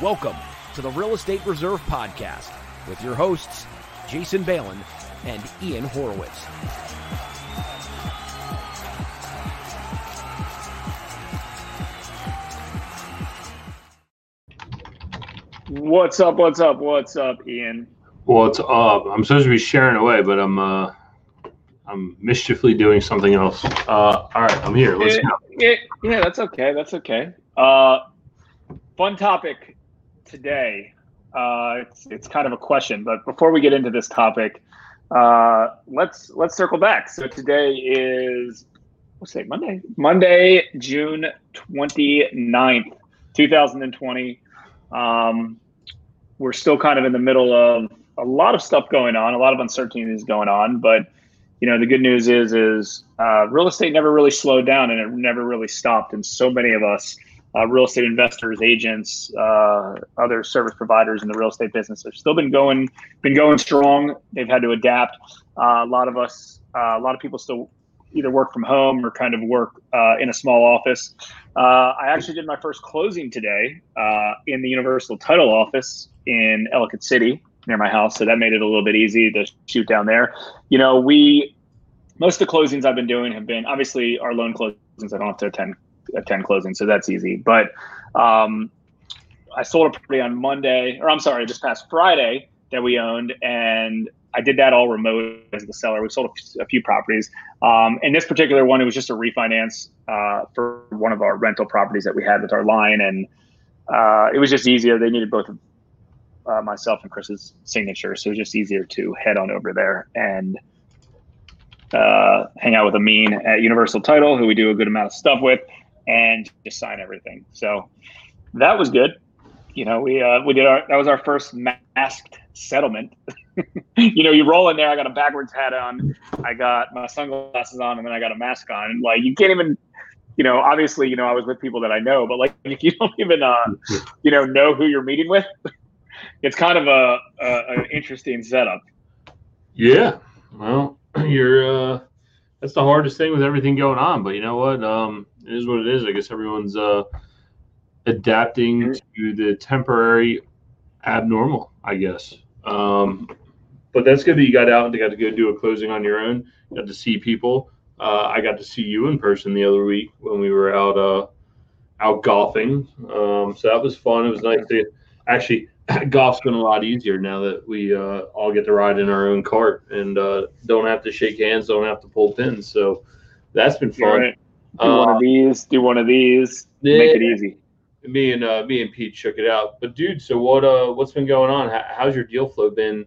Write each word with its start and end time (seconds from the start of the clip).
Welcome 0.00 0.36
to 0.76 0.80
the 0.80 0.88
Real 0.92 1.12
Estate 1.12 1.44
Reserve 1.44 1.78
Podcast 1.82 2.50
with 2.88 3.04
your 3.04 3.14
hosts, 3.14 3.66
Jason 4.08 4.42
Balin 4.42 4.78
and 5.26 5.42
Ian 5.62 5.84
Horowitz. 5.84 6.46
What's 15.68 16.18
up? 16.18 16.36
What's 16.36 16.60
up? 16.60 16.78
What's 16.78 17.16
up, 17.16 17.46
Ian? 17.46 17.86
What's 18.24 18.58
up? 18.58 19.04
I'm 19.06 19.22
supposed 19.22 19.44
to 19.44 19.50
be 19.50 19.58
sharing 19.58 19.96
away, 19.96 20.22
but 20.22 20.40
I'm 20.40 20.58
uh, 20.58 20.92
I'm 21.86 22.16
mischiefully 22.18 22.72
doing 22.72 23.02
something 23.02 23.34
else. 23.34 23.62
Uh, 23.66 23.86
all 23.86 24.30
right, 24.34 24.64
I'm 24.64 24.74
here. 24.74 24.96
Let's 24.96 25.16
yeah, 25.16 25.22
go. 25.22 25.36
Yeah, 25.58 25.74
yeah, 26.02 26.20
that's 26.22 26.38
okay. 26.38 26.72
That's 26.72 26.94
okay. 26.94 27.34
Uh, 27.54 27.98
fun 28.96 29.18
topic 29.18 29.76
today. 30.30 30.94
Uh, 31.34 31.76
it's 31.82 32.06
it's 32.06 32.28
kind 32.28 32.46
of 32.46 32.52
a 32.52 32.56
question, 32.56 33.04
but 33.04 33.24
before 33.24 33.50
we 33.50 33.60
get 33.60 33.72
into 33.72 33.90
this 33.90 34.08
topic, 34.08 34.62
uh, 35.10 35.68
let's 35.86 36.30
let's 36.30 36.56
circle 36.56 36.78
back. 36.78 37.08
So 37.08 37.26
today 37.26 37.72
is 37.72 38.64
what's 39.18 39.34
it? 39.36 39.48
Monday. 39.48 39.80
Monday, 39.96 40.68
June 40.78 41.26
29th, 41.54 42.96
2020. 43.34 44.40
Um, 44.92 45.60
we're 46.38 46.52
still 46.52 46.78
kind 46.78 46.98
of 46.98 47.04
in 47.04 47.12
the 47.12 47.18
middle 47.18 47.52
of 47.52 47.92
a 48.18 48.24
lot 48.24 48.54
of 48.54 48.62
stuff 48.62 48.88
going 48.88 49.14
on, 49.14 49.34
a 49.34 49.38
lot 49.38 49.52
of 49.52 49.60
uncertainties 49.60 50.24
going 50.24 50.48
on, 50.48 50.80
but 50.80 51.12
you 51.60 51.68
know 51.68 51.78
the 51.78 51.86
good 51.86 52.00
news 52.00 52.28
is 52.28 52.52
is 52.52 53.04
uh, 53.18 53.46
real 53.48 53.68
estate 53.68 53.92
never 53.92 54.10
really 54.10 54.30
slowed 54.30 54.66
down 54.66 54.90
and 54.90 54.98
it 54.98 55.10
never 55.10 55.44
really 55.44 55.68
stopped 55.68 56.12
and 56.12 56.24
so 56.24 56.50
many 56.50 56.72
of 56.72 56.82
us 56.82 57.18
uh, 57.54 57.66
real 57.66 57.84
estate 57.84 58.04
investors 58.04 58.60
agents 58.62 59.32
uh, 59.38 59.94
other 60.18 60.42
service 60.42 60.74
providers 60.76 61.22
in 61.22 61.28
the 61.28 61.38
real 61.38 61.48
estate 61.48 61.72
business 61.72 62.02
have 62.04 62.14
still 62.14 62.34
been 62.34 62.50
going 62.50 62.88
been 63.22 63.34
going 63.34 63.58
strong 63.58 64.14
they've 64.32 64.48
had 64.48 64.62
to 64.62 64.72
adapt 64.72 65.16
uh, 65.58 65.82
a 65.82 65.86
lot 65.86 66.08
of 66.08 66.16
us 66.16 66.60
uh, 66.74 66.96
a 66.96 67.00
lot 67.00 67.14
of 67.14 67.20
people 67.20 67.38
still 67.38 67.70
either 68.12 68.30
work 68.30 68.52
from 68.52 68.64
home 68.64 69.04
or 69.06 69.10
kind 69.10 69.34
of 69.34 69.40
work 69.42 69.80
uh, 69.94 70.16
in 70.18 70.28
a 70.28 70.34
small 70.34 70.64
office 70.64 71.14
i 71.56 72.06
actually 72.06 72.34
did 72.34 72.46
my 72.46 72.56
first 72.60 72.82
closing 72.82 73.30
today 73.30 73.80
in 74.46 74.62
the 74.62 74.68
universal 74.68 75.16
title 75.18 75.52
office 75.52 76.08
in 76.26 76.66
ellicott 76.72 77.02
city 77.02 77.42
near 77.66 77.76
my 77.76 77.88
house, 77.88 78.16
so 78.16 78.24
that 78.24 78.38
made 78.38 78.52
it 78.52 78.62
a 78.62 78.66
little 78.66 78.84
bit 78.84 78.94
easy 78.94 79.30
to 79.30 79.46
shoot 79.66 79.86
down 79.88 80.06
there. 80.06 80.34
You 80.68 80.78
know, 80.78 81.00
we 81.00 81.54
most 82.18 82.40
of 82.40 82.46
the 82.46 82.52
closings 82.52 82.84
I've 82.84 82.94
been 82.94 83.06
doing 83.06 83.32
have 83.32 83.46
been 83.46 83.64
obviously 83.64 84.18
our 84.18 84.34
loan 84.34 84.54
closings. 84.54 85.14
I 85.14 85.18
don't 85.18 85.28
have 85.28 85.38
to 85.38 85.46
attend 85.46 85.74
attend 86.16 86.44
closing, 86.44 86.74
so 86.74 86.86
that's 86.86 87.08
easy. 87.08 87.36
But 87.36 87.72
um, 88.14 88.70
I 89.56 89.62
sold 89.62 89.88
a 89.88 89.90
property 89.90 90.20
on 90.20 90.36
Monday, 90.36 90.98
or 91.00 91.10
I'm 91.10 91.20
sorry, 91.20 91.46
this 91.46 91.58
past 91.58 91.86
Friday 91.90 92.48
that 92.72 92.82
we 92.82 92.98
owned, 92.98 93.34
and 93.42 94.08
I 94.32 94.40
did 94.40 94.58
that 94.58 94.72
all 94.72 94.88
remote 94.88 95.40
as 95.52 95.64
the 95.64 95.72
seller. 95.72 96.02
We 96.02 96.08
sold 96.08 96.30
a 96.60 96.64
few 96.66 96.82
properties, 96.82 97.30
um, 97.62 97.98
and 98.02 98.14
this 98.14 98.26
particular 98.26 98.64
one 98.64 98.80
it 98.80 98.84
was 98.84 98.94
just 98.94 99.10
a 99.10 99.14
refinance 99.14 99.88
uh, 100.08 100.44
for 100.54 100.84
one 100.90 101.12
of 101.12 101.22
our 101.22 101.36
rental 101.36 101.66
properties 101.66 102.04
that 102.04 102.14
we 102.14 102.24
had 102.24 102.42
with 102.42 102.52
our 102.52 102.64
line, 102.64 103.00
and 103.00 103.26
uh, 103.92 104.28
it 104.32 104.38
was 104.38 104.50
just 104.50 104.68
easier. 104.68 104.98
They 104.98 105.10
needed 105.10 105.30
both 105.30 105.46
uh, 106.46 106.62
myself 106.62 107.00
and 107.02 107.10
Chris's 107.10 107.54
signature, 107.64 108.14
so 108.14 108.28
it 108.28 108.32
was 108.32 108.38
just 108.38 108.54
easier 108.54 108.84
to 108.84 109.14
head 109.14 109.36
on 109.36 109.50
over 109.50 109.72
there 109.72 110.08
and 110.14 110.58
uh, 111.92 112.46
hang 112.58 112.74
out 112.74 112.86
with 112.86 112.94
Amin 112.94 113.32
at 113.32 113.62
Universal 113.62 114.02
Title, 114.02 114.38
who 114.38 114.46
we 114.46 114.54
do 114.54 114.70
a 114.70 114.74
good 114.74 114.86
amount 114.86 115.06
of 115.06 115.12
stuff 115.12 115.40
with, 115.42 115.60
and 116.06 116.50
just 116.64 116.78
sign 116.78 117.00
everything. 117.00 117.44
So 117.52 117.88
that 118.54 118.78
was 118.78 118.90
good. 118.90 119.12
You 119.74 119.84
know, 119.84 120.00
we 120.00 120.22
uh, 120.22 120.42
we 120.42 120.54
did 120.54 120.66
our 120.66 120.82
that 120.88 120.96
was 120.96 121.06
our 121.06 121.18
first 121.18 121.54
masked 121.54 122.38
settlement. 122.54 123.14
you 123.96 124.24
know, 124.24 124.30
you 124.30 124.48
roll 124.48 124.68
in 124.68 124.76
there. 124.76 124.88
I 124.88 124.96
got 124.96 125.06
a 125.06 125.10
backwards 125.10 125.52
hat 125.52 125.72
on, 125.72 126.16
I 126.44 126.54
got 126.54 126.92
my 126.92 127.06
sunglasses 127.06 127.78
on, 127.78 127.98
and 127.98 128.06
then 128.06 128.12
I 128.12 128.18
got 128.18 128.32
a 128.32 128.36
mask 128.36 128.70
on. 128.70 129.00
Like, 129.00 129.22
you 129.22 129.34
can't 129.34 129.50
even 129.50 129.76
you 130.40 130.44
know, 130.44 130.58
obviously, 130.58 131.06
you 131.06 131.16
know, 131.16 131.26
I 131.26 131.32
was 131.32 131.44
with 131.44 131.60
people 131.60 131.80
that 131.80 131.92
I 131.92 131.98
know, 131.98 132.26
but 132.26 132.38
like 132.38 132.54
if 132.64 132.82
you 132.82 132.92
don't 132.92 133.12
even, 133.18 133.42
uh, 133.42 133.56
you 134.22 134.30
know, 134.30 134.46
know 134.46 134.74
who 134.74 134.86
you're 134.86 135.02
meeting 135.02 135.28
with, 135.28 135.44
it's 136.42 136.56
kind 136.56 136.78
of 136.78 136.86
a, 136.86 137.18
a 137.42 137.80
an 137.80 137.86
interesting 137.92 138.42
setup. 138.42 138.80
Yeah, 139.74 140.16
well, 140.54 140.98
you're 141.26 141.94
uh, 141.94 142.00
that's 142.60 142.74
the 142.74 142.82
hardest 142.82 143.16
thing 143.16 143.32
with 143.32 143.42
everything 143.42 143.76
going 143.76 143.98
on. 143.98 144.22
But 144.22 144.30
you 144.30 144.42
know 144.42 144.56
what? 144.56 144.84
Um, 144.84 145.26
it 145.46 145.52
is 145.54 145.66
what 145.66 145.80
it 145.80 145.88
is. 145.88 146.04
I 146.04 146.12
guess 146.12 146.30
everyone's 146.30 146.76
uh, 146.76 147.04
adapting 148.06 148.94
to 149.16 149.34
the 149.34 149.56
temporary 149.56 150.40
abnormal. 151.04 151.72
I 151.84 151.96
guess. 151.96 152.34
Um, 152.64 153.28
but 153.92 154.04
that's 154.04 154.22
good 154.22 154.36
that 154.36 154.44
you 154.44 154.52
got 154.52 154.70
out 154.70 154.86
and 154.86 154.94
they 154.94 154.98
got 154.98 155.08
to 155.08 155.16
go 155.16 155.30
do 155.30 155.48
a 155.48 155.58
closing 155.58 155.90
on 155.90 156.04
your 156.04 156.20
own. 156.20 156.50
got 156.74 156.86
to 156.86 156.94
see 156.94 157.18
people. 157.18 157.70
Uh, 157.98 158.32
I 158.34 158.40
got 158.40 158.56
to 158.58 158.64
see 158.64 158.82
you 158.82 159.08
in 159.08 159.18
person 159.18 159.52
the 159.52 159.64
other 159.64 159.84
week 159.84 160.10
when 160.20 160.40
we 160.40 160.50
were 160.50 160.74
out 160.74 160.96
uh, 160.96 161.26
out 162.00 162.22
golfing. 162.22 162.88
Um, 163.12 163.54
so 163.56 163.68
that 163.68 163.82
was 163.82 163.96
fun. 163.96 164.26
It 164.26 164.30
was 164.30 164.42
nice 164.42 164.66
to 164.68 164.84
actually 165.26 165.68
golf's 166.10 166.40
been 166.40 166.54
a 166.54 166.60
lot 166.60 166.84
easier 166.84 167.18
now 167.18 167.40
that 167.40 167.66
we 167.66 167.94
uh, 167.94 168.20
all 168.34 168.52
get 168.52 168.64
to 168.64 168.72
ride 168.72 168.98
in 168.98 169.08
our 169.08 169.28
own 169.28 169.42
cart 169.42 169.84
and 169.90 170.18
uh, 170.18 170.46
don't 170.66 170.86
have 170.86 171.02
to 171.02 171.12
shake 171.12 171.38
hands, 171.38 171.68
don't 171.68 171.84
have 171.84 172.00
to 172.00 172.08
pull 172.08 172.32
pins. 172.32 172.66
So 172.66 173.04
that's 173.52 173.78
been 173.78 173.92
fun. 173.92 174.20
Right. 174.20 174.38
Do 174.80 174.86
uh, 174.86 175.06
one 175.06 175.16
of 175.16 175.20
these, 175.20 175.64
do 175.64 175.80
one 175.80 175.98
of 175.98 176.06
these, 176.06 176.68
yeah, 176.82 176.98
make 176.98 177.16
it 177.16 177.22
easy. 177.22 177.56
Me 178.04 178.32
and 178.32 178.44
uh, 178.44 178.64
me 178.66 178.82
and 178.82 178.92
Pete 178.92 179.16
shook 179.16 179.36
it 179.36 179.50
out. 179.50 179.80
But 179.80 179.94
dude, 179.94 180.22
so 180.22 180.38
what? 180.38 180.64
Uh, 180.64 180.92
what's 180.92 181.12
been 181.12 181.26
going 181.26 181.50
on? 181.50 181.70
how's 181.88 182.14
your 182.14 182.24
deal 182.24 182.48
flow 182.48 182.70
been 182.70 183.04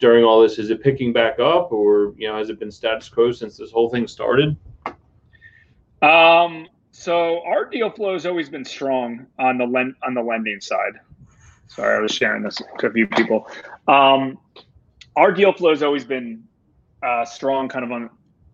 during 0.00 0.24
all 0.24 0.42
this? 0.42 0.58
Is 0.58 0.70
it 0.70 0.82
picking 0.82 1.12
back 1.12 1.38
up, 1.38 1.72
or 1.72 2.14
you 2.18 2.28
know, 2.28 2.36
has 2.36 2.50
it 2.50 2.58
been 2.58 2.70
status 2.70 3.08
quo 3.08 3.32
since 3.32 3.56
this 3.56 3.70
whole 3.70 3.88
thing 3.88 4.06
started? 4.06 4.56
Um. 6.02 6.66
So 6.90 7.42
our 7.46 7.64
deal 7.64 7.90
flow 7.90 8.14
has 8.14 8.26
always 8.26 8.50
been 8.50 8.64
strong 8.64 9.26
on 9.38 9.56
the 9.56 9.64
lend 9.64 9.94
on 10.04 10.14
the 10.14 10.22
lending 10.22 10.60
side. 10.60 10.94
Sorry, 11.68 11.96
I 11.96 12.00
was 12.00 12.12
sharing 12.12 12.42
this 12.42 12.60
to 12.78 12.86
a 12.86 12.92
few 12.92 13.06
people. 13.06 13.48
Um, 13.86 14.38
our 15.16 15.32
deal 15.32 15.52
flow 15.52 15.70
has 15.70 15.82
always 15.82 16.04
been 16.04 16.44
uh, 17.02 17.24
strong, 17.24 17.68
kind 17.68 17.84
of 17.84 17.92
on 17.92 18.10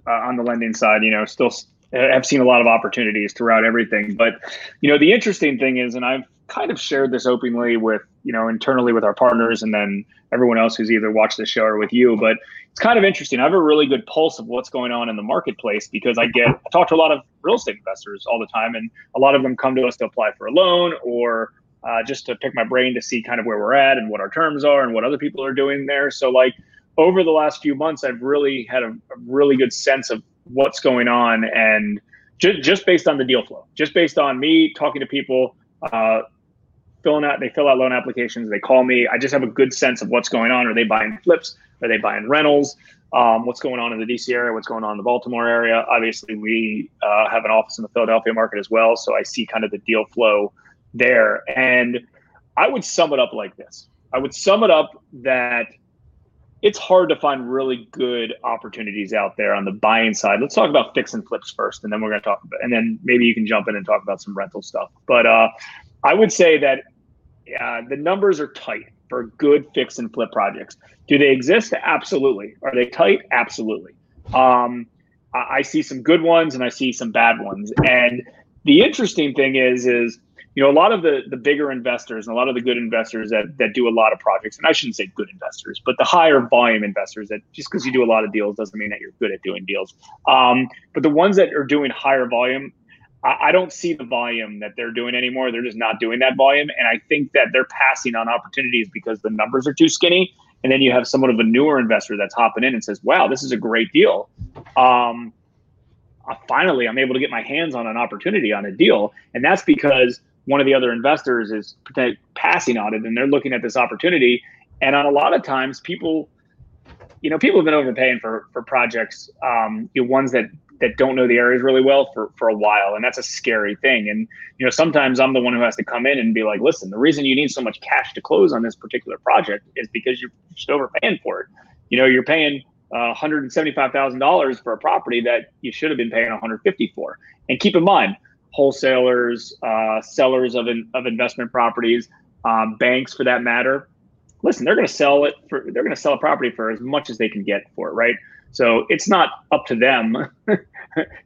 uh, 0.07 0.11
on 0.11 0.37
the 0.37 0.43
lending 0.43 0.75
side. 0.75 1.03
You 1.03 1.11
know, 1.11 1.25
still 1.25 1.51
have 1.93 2.27
seen 2.27 2.41
a 2.41 2.45
lot 2.45 2.61
of 2.61 2.67
opportunities 2.67 3.33
throughout 3.33 3.65
everything. 3.65 4.15
But 4.15 4.35
you 4.81 4.91
know, 4.91 4.99
the 4.99 5.13
interesting 5.13 5.59
thing 5.59 5.79
is, 5.79 5.95
and 5.95 6.05
I've 6.05 6.25
kind 6.49 6.71
of 6.71 6.79
shared 6.79 7.11
this 7.13 7.25
openly 7.27 7.77
with 7.77 8.03
you 8.25 8.33
know 8.33 8.49
internally 8.49 8.93
with 8.93 9.05
our 9.05 9.15
partners, 9.15 9.63
and 9.63 9.73
then 9.73 10.05
everyone 10.33 10.59
else 10.59 10.77
who's 10.77 10.91
either 10.91 11.11
watched 11.11 11.37
the 11.37 11.47
show 11.47 11.63
or 11.63 11.79
with 11.79 11.93
you. 11.93 12.17
But 12.17 12.39
it's 12.71 12.81
kind 12.81 12.99
of 12.99 13.05
interesting. 13.05 13.39
I 13.39 13.45
have 13.45 13.53
a 13.53 13.63
really 13.63 13.87
good 13.87 14.05
pulse 14.07 14.39
of 14.39 14.47
what's 14.47 14.69
going 14.69 14.91
on 14.91 15.09
in 15.09 15.17
the 15.17 15.23
marketplace 15.23 15.89
because 15.89 16.19
I 16.19 16.27
get 16.27 16.49
I 16.49 16.71
talk 16.73 16.89
to 16.89 16.95
a 16.95 16.97
lot 16.97 17.13
of 17.13 17.21
real 17.43 17.55
estate 17.55 17.77
investors 17.77 18.27
all 18.27 18.39
the 18.39 18.49
time, 18.49 18.75
and 18.75 18.91
a 19.15 19.21
lot 19.21 19.35
of 19.35 19.43
them 19.43 19.57
come 19.57 19.75
to 19.77 19.87
us 19.87 19.97
to 19.99 20.07
apply 20.07 20.33
for 20.37 20.47
a 20.47 20.53
loan 20.53 20.95
or 21.03 21.53
uh, 21.87 22.03
just 22.03 22.27
to 22.27 22.37
pick 22.37 22.55
my 22.55 22.65
brain 22.65 22.95
to 22.95 23.03
see 23.03 23.23
kind 23.23 23.39
of 23.39 23.47
where 23.47 23.59
we're 23.59 23.75
at 23.75 23.99
and 23.99 24.11
what 24.11 24.21
our 24.21 24.31
terms 24.31 24.65
are 24.65 24.83
and 24.83 24.95
what 24.95 25.05
other 25.05 25.19
people 25.19 25.45
are 25.45 25.53
doing 25.53 25.87
there. 25.87 26.11
So 26.11 26.31
like 26.31 26.55
over 26.97 27.23
the 27.23 27.31
last 27.31 27.61
few 27.61 27.75
months, 27.75 28.05
I've 28.05 28.23
really 28.23 28.67
had 28.71 28.83
a, 28.83 28.89
a 28.89 29.19
really 29.27 29.57
good 29.57 29.73
sense 29.73 30.11
of 30.11 30.23
what's 30.45 30.81
going 30.81 31.09
on 31.09 31.45
and 31.45 32.01
just, 32.39 32.63
just 32.63 32.87
based 32.87 33.09
on 33.09 33.19
the 33.19 33.25
deal 33.25 33.45
flow, 33.45 33.67
just 33.75 33.95
based 33.95 34.19
on 34.19 34.39
me 34.39 34.73
talking 34.75 35.01
to 35.01 35.07
people, 35.07 35.57
uh, 35.93 36.23
filling 37.03 37.25
out, 37.25 37.41
they 37.41 37.51
fill 37.51 37.69
out 37.69 37.79
loan 37.79 37.93
applications, 37.93 38.51
they 38.51 38.59
call 38.59 38.85
me. 38.85 39.07
I 39.07 39.19
just 39.19 39.33
have 39.33 39.43
a 39.43 39.49
good 39.49 39.73
sense 39.73 40.03
of 40.03 40.09
what's 40.09 40.29
going 40.29 40.51
on. 40.51 40.67
Are 40.67 40.75
they 40.75 40.85
buying 40.85 41.19
flips? 41.23 41.57
Are 41.83 41.89
they 41.89 41.99
buying 41.99 42.29
rentals? 42.29 42.77
Um, 43.13 43.47
what's 43.47 43.61
going 43.61 43.79
on 43.79 43.93
in 43.93 44.01
the 44.01 44.07
DC 44.07 44.33
area? 44.33 44.53
What's 44.53 44.67
going 44.67 44.83
on 44.83 44.93
in 44.93 44.97
the 44.97 45.05
Baltimore 45.05 45.47
area? 45.47 45.85
Obviously, 45.89 46.35
we 46.35 46.91
uh, 47.03 47.29
have 47.31 47.45
an 47.45 47.51
office 47.51 47.79
in 47.79 47.83
the 47.83 47.89
Philadelphia 47.89 48.33
market 48.33 48.59
as 48.59 48.71
well, 48.71 48.97
so 48.97 49.15
I 49.15 49.23
see 49.23 49.47
kind 49.47 49.65
of 49.65 49.71
the 49.71 49.79
deal 49.79 50.05
flow 50.07 50.53
there. 50.95 51.43
And 51.51 52.01
I 52.57 52.69
would 52.69 52.85
sum 52.85 53.13
it 53.13 53.19
up 53.19 53.33
like 53.33 53.57
this 53.57 53.89
I 54.15 54.19
would 54.19 54.33
sum 54.33 54.63
it 54.63 54.71
up 54.71 55.03
that 55.25 55.67
it's 56.63 56.79
hard 56.79 57.09
to 57.09 57.17
find 57.17 57.51
really 57.53 57.89
good 57.91 58.33
opportunities 58.45 59.13
out 59.13 59.37
there 59.37 59.55
on 59.55 59.65
the 59.65 59.73
buying 59.73 60.15
side. 60.15 60.41
Let's 60.41 60.55
talk 60.55 60.71
about 60.71 60.95
fix 60.95 61.13
and 61.13 61.27
flips 61.27 61.51
first, 61.51 61.83
and 61.83 61.93
then 61.93 62.01
we're 62.01 62.11
going 62.11 62.21
to 62.21 62.25
talk 62.25 62.43
about, 62.45 62.63
and 62.63 62.73
then 62.73 62.99
maybe 63.03 63.27
you 63.27 63.35
can 63.35 63.45
jump 63.45 63.69
in 63.69 63.75
and 63.75 63.85
talk 63.85 64.03
about 64.03 64.23
some 64.23 64.35
rental 64.35 64.63
stuff. 64.63 64.91
But 65.07 65.27
uh, 65.27 65.49
I 66.05 66.15
would 66.15 66.33
say 66.33 66.57
that 66.59 66.85
uh, 67.61 67.83
the 67.89 67.97
numbers 67.97 68.39
are 68.39 68.47
tight 68.47 68.87
for 69.09 69.25
good 69.25 69.67
fix 69.75 69.99
and 69.99 70.11
flip 70.15 70.31
projects. 70.33 70.77
Do 71.09 71.19
they 71.19 71.31
exist? 71.31 71.75
Absolutely. 71.75 72.55
Are 72.63 72.75
they 72.75 72.87
tight? 72.87 73.23
Absolutely. 73.33 73.93
Um, 74.33 74.87
I, 75.35 75.57
I 75.57 75.63
see 75.63 75.83
some 75.83 76.03
good 76.03 76.23
ones 76.23 76.55
and 76.55 76.63
I 76.65 76.69
see 76.69 76.93
some 76.93 77.11
bad 77.11 77.41
ones. 77.41 77.73
And 77.85 78.23
the 78.65 78.81
interesting 78.81 79.35
thing 79.35 79.57
is, 79.57 79.87
is 79.87 80.19
you 80.55 80.63
know, 80.63 80.71
a 80.71 80.73
lot 80.73 80.93
of 80.93 81.03
the 81.03 81.23
the 81.29 81.37
bigger 81.37 81.71
investors 81.73 82.27
and 82.27 82.35
a 82.35 82.37
lot 82.37 82.49
of 82.49 82.55
the 82.55 82.61
good 82.61 82.77
investors 82.77 83.31
that 83.31 83.59
that 83.59 83.75
do 83.75 83.89
a 83.89 83.91
lot 83.91 84.13
of 84.13 84.21
projects, 84.21 84.57
and 84.57 84.67
I 84.67 84.73
shouldn't 84.73 84.97
say 84.97 85.07
good 85.15 85.29
investors, 85.31 85.81
but 85.85 85.97
the 85.99 86.05
higher 86.05 86.41
volume 86.41 86.85
investors 86.85 87.29
that 87.29 87.41
just 87.53 87.69
because 87.71 87.85
you 87.85 87.93
do 87.93 88.05
a 88.05 88.07
lot 88.07 88.25
of 88.25 88.33
deals 88.33 88.57
doesn't 88.57 88.79
mean 88.79 88.91
that 88.91 89.01
you're 89.01 89.13
good 89.19 89.33
at 89.33 89.43
doing 89.43 89.65
deals. 89.65 89.95
Um, 90.29 90.69
but 90.93 91.03
the 91.03 91.11
ones 91.11 91.37
that 91.37 91.53
are 91.55 91.65
doing 91.65 91.91
higher 91.91 92.29
volume, 92.29 92.73
I, 93.25 93.49
I 93.49 93.53
don't 93.53 93.73
see 93.73 93.95
the 93.95 94.05
volume 94.05 94.61
that 94.61 94.73
they're 94.77 94.93
doing 94.93 95.17
anymore. 95.17 95.51
They're 95.51 95.65
just 95.65 95.77
not 95.77 95.99
doing 95.99 96.21
that 96.21 96.37
volume, 96.37 96.69
and 96.79 96.87
I 96.87 97.01
think 97.09 97.33
that 97.33 97.49
they're 97.53 97.67
passing 97.67 98.15
on 98.15 98.29
opportunities 98.29 98.89
because 98.93 99.21
the 99.23 99.31
numbers 99.31 99.67
are 99.67 99.75
too 99.75 99.89
skinny. 99.89 100.35
And 100.63 100.73
then 100.73 100.81
you 100.81 100.93
have 100.93 101.07
somewhat 101.07 101.29
of 101.29 101.39
a 101.39 101.45
newer 101.45 101.79
investor 101.79 102.17
that's 102.17 102.35
hopping 102.35 102.65
in 102.65 102.73
and 102.73 102.83
says, 102.83 103.03
"Wow, 103.03 103.29
this 103.29 103.43
is 103.43 103.53
a 103.53 103.57
great 103.57 103.93
deal." 103.93 104.31
Um, 104.79 105.35
finally, 106.49 106.89
I'm 106.89 106.97
able 106.97 107.13
to 107.13 107.21
get 107.21 107.29
my 107.29 107.43
hands 107.43 107.75
on 107.75 107.87
an 107.87 107.99
opportunity 107.99 108.51
on 108.51 108.65
a 108.65 108.73
deal, 108.73 109.13
and 109.35 109.45
that's 109.45 109.63
because 109.63 110.21
one 110.47 110.61
of 110.61 110.67
the 110.67 110.75
other 110.75 110.93
investors 110.93 111.51
is 111.51 111.77
passing 112.35 112.77
on 112.77 112.95
it, 112.95 113.03
and 113.05 113.17
they're 113.17 113.27
looking 113.27 113.53
at 113.53 113.63
this 113.63 113.77
opportunity. 113.77 114.43
And 114.81 114.95
on 114.95 115.07
a 115.07 115.11
lot 115.11 115.35
of 115.35 115.43
times, 115.43 115.81
people, 115.81 116.29
you 117.23 117.31
know, 117.31 117.39
people 117.39 117.59
have 117.61 117.65
been 117.65 117.75
overpaying 117.75 118.21
for 118.21 118.47
for 118.53 118.63
projects, 118.63 119.31
um, 119.43 119.89
you 119.95 120.03
know, 120.03 120.09
ones 120.09 120.33
that 120.33 120.47
that 120.81 120.97
don't 120.97 121.15
know 121.15 121.27
the 121.27 121.37
areas 121.37 121.63
really 121.63 121.83
well 121.83 122.11
for 122.13 122.31
for 122.37 122.49
a 122.49 122.55
while, 122.55 122.95
and 122.95 123.03
that's 123.03 123.19
a 123.19 123.23
scary 123.23 123.77
thing. 123.77 124.09
And 124.09 124.29
you 124.59 124.67
know, 124.67 124.71
sometimes 124.71 125.21
I'm 125.21 125.33
the 125.33 125.41
one 125.41 125.55
who 125.55 125.61
has 125.61 125.77
to 125.77 125.85
come 125.85 126.07
in 126.07 126.19
and 126.19 126.35
be 126.35 126.43
like, 126.43 126.61
listen, 126.61 126.91
the 126.91 126.99
reason 126.99 127.25
you 127.25 127.37
need 127.37 127.51
so 127.51 127.63
much 127.63 127.81
cash 127.81 128.13
to 128.15 128.21
close 128.21 128.53
on 128.53 128.63
this 128.63 128.75
particular 128.75 129.19
project 129.19 129.67
is 129.77 129.89
because 129.89 130.21
you're 130.21 130.33
just 130.55 130.71
overpaying 130.71 131.21
for 131.23 131.41
it. 131.41 131.47
You 131.91 131.99
know, 131.99 132.07
you're 132.07 132.25
paying 132.25 132.63
uh, 132.93 133.15
$175,000 133.15 134.63
for 134.63 134.73
a 134.73 134.79
property 134.79 135.21
that 135.21 135.51
you 135.63 135.73
should 135.73 135.91
have 135.91 135.97
been 135.97 136.11
paying 136.11 136.31
150 136.31 136.93
for. 136.95 137.19
And 137.49 137.59
keep 137.59 137.75
in 137.77 137.85
mind, 137.85 138.17
wholesalers, 138.55 139.53
uh, 139.65 140.01
sellers 140.01 140.55
of, 140.55 140.69
in, 140.69 140.89
of 140.95 141.07
investment 141.07 141.51
properties, 141.51 142.09
um, 142.45 142.77
banks 142.77 143.13
for 143.13 143.25
that 143.25 143.43
matter. 143.43 143.89
Listen, 144.45 144.65
they're 144.65 144.77
going 144.77 144.87
to 144.87 144.93
sell 144.93 145.25
it 145.25 145.35
for 145.49 145.65
they're 145.73 145.83
going 145.83 145.95
to 145.95 146.01
sell 146.01 146.13
a 146.13 146.19
property 146.19 146.51
for 146.51 146.71
as 146.71 146.79
much 146.81 147.11
as 147.11 147.19
they 147.19 147.29
can 147.29 147.43
get 147.43 147.63
for 147.75 147.89
it, 147.89 147.95
right? 147.95 148.15
So 148.53 148.87
it's 148.89 149.09
not 149.09 149.31
up 149.51 149.67
to 149.67 149.75
them 149.75 150.29